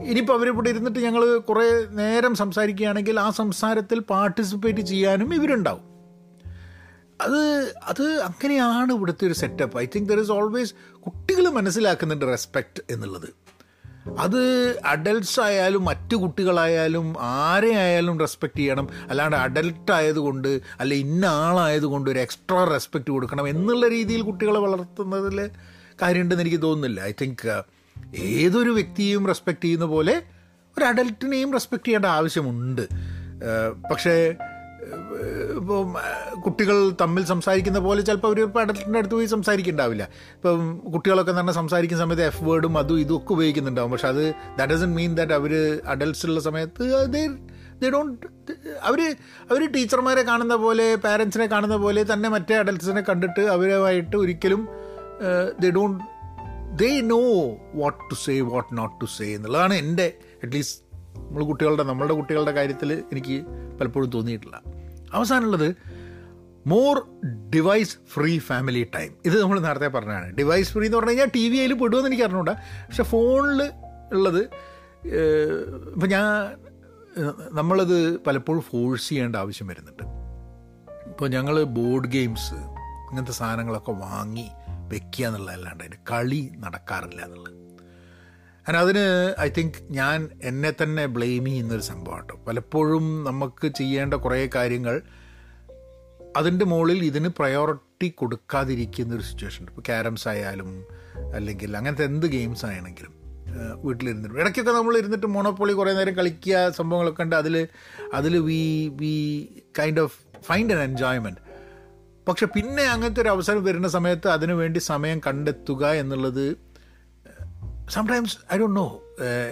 [0.03, 1.65] ഇനിയിപ്പോൾ അവരിവിടെ ഇരുന്നിട്ട് ഞങ്ങൾ കുറേ
[2.01, 5.92] നേരം സംസാരിക്കുകയാണെങ്കിൽ ആ സംസാരത്തിൽ പാർട്ടിസിപ്പേറ്റ് ചെയ്യാനും ഇവരുണ്ടാവും.
[7.25, 7.39] അത്
[7.91, 10.73] അത് അങ്ങനെയാണ് ഇവിടുത്തെ ഒരു setup I think there is always
[11.05, 13.29] കുട്ടികൾ മനസ്സിലാക്കുന്നുണ്ട് റെസ്പെക്റ്റ് എന്നുള്ളത്.
[14.19, 14.41] അത്
[14.85, 18.89] അഡൽട്ട്സ് ആയാലും മറ്റു കുട്ടികളായാലും ആരെ ആയാലും റെസ്പെക്റ്റ് ചെയ്യണം.
[19.09, 25.49] അല്ലാണ്ട് അഡൽട്ട് ആയതുകൊണ്ട് അല്ലെ ഇന്ന ആളായതുകൊണ്ട് ഒരു എക്സ്ട്രാ റെസ്പെക്റ്റ് കൊടുക്കണം എന്നുള്ള രീതിയിൽ കുട്ടികളെ വളർത്തുന്നതിൽ
[26.01, 27.01] കാര്യമുണ്ടെന്ന് എനിക്ക് തോന്നുന്നില്ല.
[27.01, 27.63] ഐ തിങ്ക്
[28.15, 30.15] ഏതൊരു വ്യക്തിയെയും റെസ്പെക്റ്റ് ചെയ്യുന്ന പോലെ
[30.77, 32.83] ഒരു അഡൽട്ടിനെയും റെസ്പെക്റ്റ് ചെയ്യേണ്ട ആവശ്യമുണ്ട്.
[33.91, 34.15] പക്ഷേ
[35.57, 35.79] ഇപ്പോൾ
[36.45, 40.03] കുട്ടികൾ തമ്മിൽ സംസാരിക്കുന്ന പോലെ ചിലപ്പോൾ അവർ പഠനത്തിന്റെ അടുത്ത് പോയി സംസാരിക്കുന്നുണ്ടാവില്ല
[40.35, 40.61] ഇപ്പം
[40.93, 43.91] കുട്ടികളൊക്കെ തന്നെ സംസാരിക്കുന്ന സമയത്ത് എഫ് വേർഡും അതും ഇതും ഒക്കെ ഉപയോഗിക്കുന്നുണ്ടാവും.
[43.91, 44.23] പക്ഷെ അത്
[44.57, 45.53] ദാറ്റ് ഡസൻ മീൻ ദാറ്റ് അവർ
[46.23, 46.85] ഉള്ള സമയത്ത്
[47.81, 48.25] ദേ ഡോണ്ട്
[48.81, 48.99] അവർ
[49.51, 54.61] അവർ ടീച്ചർമാരെ കാണുന്ന പോലെ പാരൻസിനെ കാണുന്ന പോലെ തന്നെ മറ്റേ അഡൽട്ട്സിനെ കണ്ടിട്ട് അവരുമായിട്ട് ഒരിക്കലും
[55.59, 56.03] they don't
[56.75, 57.19] they know
[57.73, 60.07] what to say what not to say എന്നുള്ളതാണ് എന്റെ
[60.43, 60.79] അറ്റ്ലീസ്റ്റ്
[61.33, 63.43] നമ്മൾ കുട്ടികളുടെ നമ്മളുടെ കുട്ടികളുടെ കാര്യത്തിൽ എനിക്ക്
[63.79, 64.61] പലപ്പോഴും തോന്നിയിട്ടില്ല.
[65.13, 65.75] അവസാനമുള്ളത്
[66.67, 67.07] more
[67.55, 70.31] device free family time ഇത് നമ്മൾ നേരത്തെ പറഞ്ഞതാണ്.
[70.31, 72.53] ഡിവൈസ് ഫ്രീ എന്ന് പറഞ്ഞു കഴിഞ്ഞാൽ ടി വി അതിൽ പെടുമെന്ന് എനിക്ക് അറിഞ്ഞൂടാ
[72.87, 73.71] പക്ഷെ ഫോണിൽ
[74.13, 74.49] ഉള്ളത്
[75.93, 76.25] ഇപ്പം ഞാൻ
[77.51, 80.03] നമ്മളത് പലപ്പോഴും ഫോഴ്സ് ചെയ്യേണ്ട ആവശ്യം വരുന്നുണ്ട്.
[81.09, 82.55] ഇപ്പോൾ ഞങ്ങൾ ബോർഡ് ഗെയിംസ്
[83.09, 84.47] അങ്ങനത്തെ സാധനങ്ങളൊക്കെ വാങ്ങി
[84.87, 87.62] വെക്കുക എന്നുള്ളതല്ലാണ്ട് അതിന്റെ കളി നടക്കാറില്ല എന്നുള്ളത്.
[88.65, 89.05] കാരണം അതിന്
[89.41, 94.95] ഐ തിങ്ക് ഞാൻ എന്നെ തന്നെ ബ്ലെയിം ചെയ്യുന്നൊരു സംഭവം കേട്ടോ പലപ്പോഴും നമുക്ക് ചെയ്യേണ്ട കുറേ കാര്യങ്ങൾ
[96.35, 100.69] അതിന്റെ മുകളിൽ ഇതിന് പ്രയോറിറ്റി കൊടുക്കാതിരിക്കുന്ന ഒരു സിറ്റുവേഷൻ ഇപ്പോൾ ക്യാരംസ് ആയാലും
[101.33, 103.13] അല്ലെങ്കിൽ അങ്ങനത്തെ എന്ത് ഗെയിംസ് ആണെങ്കിലും
[103.53, 104.35] ഏഹ് വീട്ടിലിരുന്നിട്ട്.
[104.39, 107.55] ഇടയ്ക്കൊക്കെ നമ്മൾ ഇരുന്നിട്ട് മോണോപ്പൊളി കുറേ നേരം കളിക്കുക സംഭവങ്ങളൊക്കെ ഉണ്ട് അതിൽ
[108.13, 108.61] അതിൽ we
[108.95, 109.13] we
[109.79, 111.41] kind of find an enjoyment
[112.27, 116.45] പക്ഷെ പിന്നെ അങ്ങനത്തെ ഒരു അവസരം വരുന്ന സമയത്ത് അതിനു വേണ്ടി സമയം കണ്ടെത്തുക എന്നുള്ളത്
[117.89, 119.01] സംടൈംസ് ഐ ഡോണ്ട് നോ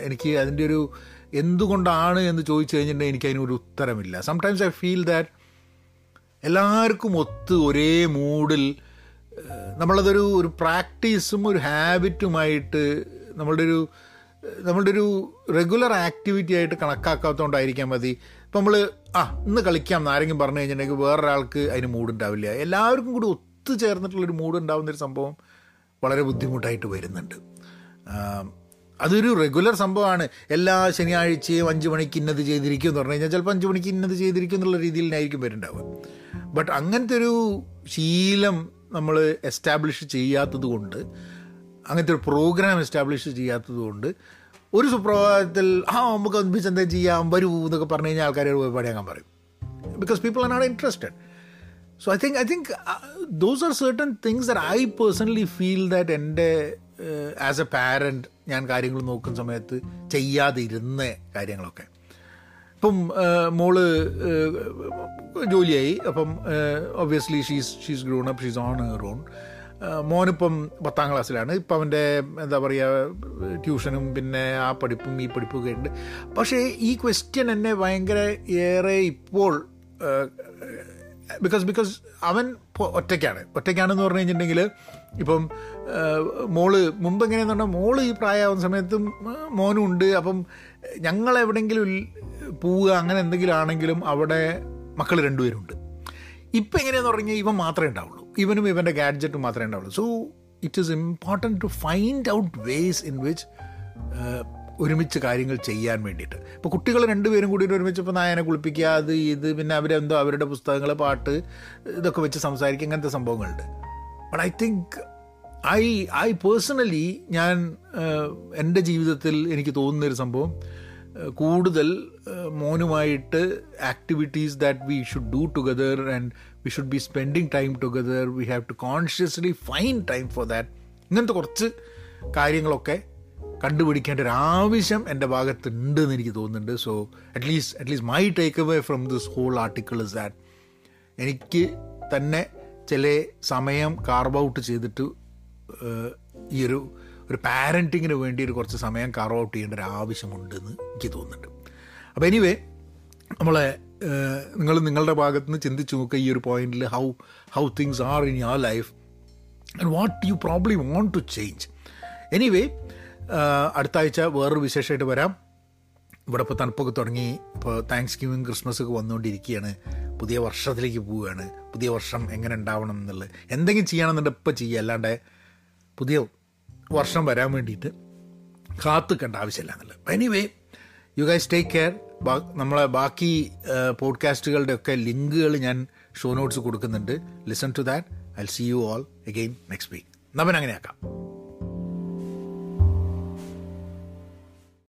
[0.04, 0.92] എനിക്ക് അതിന്റെ ഒരു
[1.34, 4.22] എന്തുകൊണ്ടാണ് എന്ന് ചോദിച്ചു കഴിഞ്ഞിട്ടുണ്ടെങ്കിൽ എനിക്ക് അതിനൊരു ഉത്തരമില്ല.
[4.22, 5.30] സംടൈംസ് ഐ ഫീൽ ദാറ്റ്
[6.44, 8.76] എല്ലാവർക്കും ഒത്ത് ഒരേ മൂഡിൽ
[9.78, 13.88] നമ്മളതൊരു ഒരു പ്രാക്ടീസും ഒരു ഹാബിറ്റുമായിട്ട് നമ്മളുടെ ഒരു
[14.60, 18.18] നമ്മളുടെ ഒരു റെഗുലർ ആക്ടിവിറ്റി ആയിട്ട് കണക്കാക്കാത്തതുകൊണ്ടായിരിക്കാം മതി.
[18.46, 23.74] ഇപ്പം നമ്മൾ ആ ഇന്ന് കളിക്കാം എന്നാരെങ്കിലും പറഞ്ഞു കഴിഞ്ഞിട്ടുണ്ടെങ്കിൽ വേറൊരാൾക്ക് അതിന് മൂഡ് ഉണ്ടാവില്ല എല്ലാവർക്കും കൂടി ഒത്തു
[23.74, 25.36] ചേർന്നിട്ടുള്ളൊരു മൂഡ് ഉണ്ടാവുന്നൊരു സംഭവം
[26.04, 27.51] വളരെ ബുദ്ധിമുട്ടായിട്ട് വരുന്നുണ്ട്.
[29.02, 30.28] അതൊരു റെഗുലർ സംഭവമാണ്.
[30.50, 34.78] എല്ലാ ശനിയാഴ്ചയും അഞ്ച് മണിക്ക് ഇന്നത് ചെയ്തിരിക്കും എന്ന് പറഞ്ഞു കഴിഞ്ഞാൽ ചിലപ്പോൾ അഞ്ച് മണിക്ക് ഇന്നത് ചെയ്തിരിക്കും എന്നുള്ള
[34.78, 35.98] രീതിയിലായിരിക്കും വരുന്നുണ്ടാവുക.
[36.46, 40.96] ബട്ട് അങ്ങനത്തെ ഒരു ശീലം നമ്മൾ എസ്റ്റാബ്ലിഷ് ചെയ്യാത്തത് കൊണ്ട്
[41.90, 44.08] അങ്ങനത്തെ ഒരു പ്രോഗ്രാം എസ്റ്റാബ്ലിഷ് ചെയ്യാത്തത് കൊണ്ട്
[44.74, 47.30] ഒരു സുപ്രഭാതത്തിൽ ആ നമുക്ക് ഒന്നിച്ച് എന്താ ചെയ്യാം?
[47.30, 49.28] വരൂ എന്നൊക്കെ പറഞ്ഞു കഴിഞ്ഞാൽ ആൾക്കാരോട് പോയി പണിയാക്കാൻ പറയും.
[50.00, 51.14] Because people are not interested
[52.04, 52.70] so I think I think
[53.30, 56.78] those are certain things there I personally feel that എന്റെ
[57.42, 59.80] ആസ് എ പാരന്റ് ഞാൻ കാര്യങ്ങൾ നോക്കുന്ന സമയത്ത്
[60.12, 61.02] ചെയ്യാതിരുന്ന
[61.36, 61.86] കാര്യങ്ങളൊക്കെ.
[62.76, 62.98] ഇപ്പം
[63.58, 63.76] മോൾ
[65.52, 66.00] ജോലിയായി.
[66.08, 66.30] അപ്പം
[66.96, 69.04] obviously she's she's grown up she's on her
[70.06, 71.52] മോനിപ്പം പത്താം ക്ലാസ്സിലാണ്.
[71.52, 72.02] ഇപ്പം അവന്റെ
[72.44, 75.90] എന്താ പറയുക ട്യൂഷനും പിന്നെ ആ പഠിപ്പും ഈ പഠിപ്പും ഒക്കെ ഉണ്ട്.
[76.38, 76.58] പക്ഷേ
[76.90, 78.20] ഈ ക്വസ്റ്റ്യൻ എന്നെ ഭയങ്കര
[78.66, 79.54] ഏറെ ഇപ്പോൾ
[81.42, 81.92] ബിക്കോസ് ബിക്കോസ്
[82.24, 82.46] അവൻ
[82.80, 83.42] ഒറ്റയ്ക്കാണ്.
[83.56, 84.70] ഒറ്റയ്ക്കാണെന്ന് പറഞ്ഞു കഴിഞ്ഞിട്ടുണ്ടെങ്കിൽ
[85.20, 85.50] ഇപ്പം
[86.48, 89.14] മോൾ മുമ്പ് എങ്ങനെയാന്ന് പറഞ്ഞാൽ മോൾ ഈ പ്രായമാവുന്ന സമയത്തും
[89.52, 90.06] മോനും ഉണ്ട്.
[90.06, 90.46] അപ്പം
[91.00, 92.14] ഞങ്ങൾ എവിടെയെങ്കിലും
[92.62, 94.60] പോവുക അങ്ങനെ എന്തെങ്കിലും ആണെങ്കിലും അവിടെ
[94.98, 95.74] മക്കൾ രണ്ടുപേരുണ്ട്.
[96.54, 98.28] ഇപ്പം എങ്ങനെയാന്ന് പറഞ്ഞാൽ ഇവൻ മാത്രമേ ഉണ്ടാവുള്ളൂ.
[98.38, 99.92] ഇവനും ഇവന്റെ ഗാഡ്ജറ്റും മാത്രമേ ഉണ്ടാവുള്ളൂ.
[99.92, 100.26] So
[100.64, 103.46] it is important to find out ways in which
[104.80, 106.36] ഒരുമിച്ച് കാര്യങ്ങൾ ചെയ്യാൻ വേണ്ടിയിട്ട്.
[106.36, 111.44] ഇപ്പോൾ കുട്ടികൾ രണ്ടുപേരും കൂടി ഒരുമിച്ച് ഇപ്പോൾ നായനെ കുളിപ്പിക്കുക അത് ഇത് പിന്നെ അവരെന്തോ അവരുടെ പുസ്തകങ്ങൾ പാട്ട്
[111.86, 113.81] ഇതൊക്കെ വെച്ച് സംസാരിക്കുക ഇങ്ങനത്തെ സംഭവങ്ങളുണ്ട്.
[114.32, 115.00] But I think
[115.68, 117.76] I I personally ഞാൻ
[118.56, 120.60] എന്റെ ജീവിതത്തിൽ എനിക്ക് തോന്നുന്നൊരു സംഭവം
[121.34, 122.10] കൂടുതൽ
[122.50, 126.32] മോനുമായിട്ട് activities that we should do together and
[126.64, 130.70] we should be spending time together we have to consciously find time for that
[131.12, 131.66] ഇങ്ങനത്തെ കുറച്ച്
[132.38, 133.04] കാര്യങ്ങളൊക്കെ
[133.64, 136.76] കണ്ടുപിടിക്കേണ്ട ഒരു ആവശ്യം എന്റെ ഭാഗത്തുണ്ട് എന്ന് എനിക്ക് തോന്നുന്നുണ്ട്.
[136.76, 138.30] So at least at least my
[138.62, 140.36] takeaway from this whole article is that
[141.22, 141.70] എനിക്ക്
[142.16, 142.46] തന്നെ
[142.90, 145.06] ചില സമയം കാർവ് ഔട്ട് ചെയ്തിട്ട്
[146.52, 146.98] ഈ ഒരു
[147.30, 151.48] ഒരു പാരന്റിങ്ങിന് വേണ്ടി ഒരു കുറച്ച് സമയം കാർവ് ഔട്ട് ചെയ്യേണ്ട ഒരു ആവശ്യമുണ്ടെന്ന് എനിക്ക് തോന്നുന്നുണ്ട്.
[152.16, 152.54] അപ്പോൾ എനിവേ
[153.40, 153.80] നമ്മളെ
[154.58, 157.12] നിങ്ങൾ നിങ്ങളുടെ ഭാഗത്ത് നിന്ന് ചിന്തിച്ച് നോക്കുക ഈ ഒരു പോയിന്റിൽ how
[157.54, 158.92] how things are in your life
[159.76, 161.68] and what you probably want to change
[162.34, 162.70] anyway
[163.76, 165.36] അടുത്ത ആഴ്ച വേറൊരു വിശേഷമായിട്ട് വരാം.
[166.28, 167.40] ഇവിടെ ഇപ്പോൾ തണുപ്പൊക്കെ തുടങ്ങി.
[167.56, 169.76] ഇപ്പോൾ താങ്ക്സ് ഗിവിങ് ക്രിസ്മസ് ഒക്കെ വന്നുകൊണ്ടിരിക്കുകയാണ്.
[170.22, 171.50] പുതിയ വർഷത്തിലേക്ക് പോവുകയാണ്.
[171.74, 173.30] പുതിയ വർഷം എങ്ങനെ ഉണ്ടാവണം എന്നുള്ളത്.
[173.52, 174.80] എന്തെങ്കിലും ചെയ്യണമെന്നുണ്ട് ഇപ്പം ചെയ്യുക.
[174.80, 175.20] അല്ലാണ്ട്
[175.98, 176.26] പുതിയ
[176.92, 177.88] വർഷം വരാൻ വേണ്ടിയിട്ട്
[178.86, 180.14] കാത്തുക്കേണ്ട ആവശ്യമില്ല എന്നുള്ളത്.
[180.14, 180.48] Anyway
[181.20, 181.94] you guys take care
[182.56, 183.52] നമ്മളെ ബാക്കി
[184.00, 185.88] പോഡ്കാസ്റ്റുകളുടെ ഒക്കെ ലിങ്കുകൾ ഞാൻ
[186.22, 187.16] ഷോ നോട്ട്സ് കൊടുക്കുന്നുണ്ട്.
[187.48, 188.08] Listen to that
[188.40, 190.96] I see you all again next week നമ്മൾ അങ്ങനെയാക്കാം.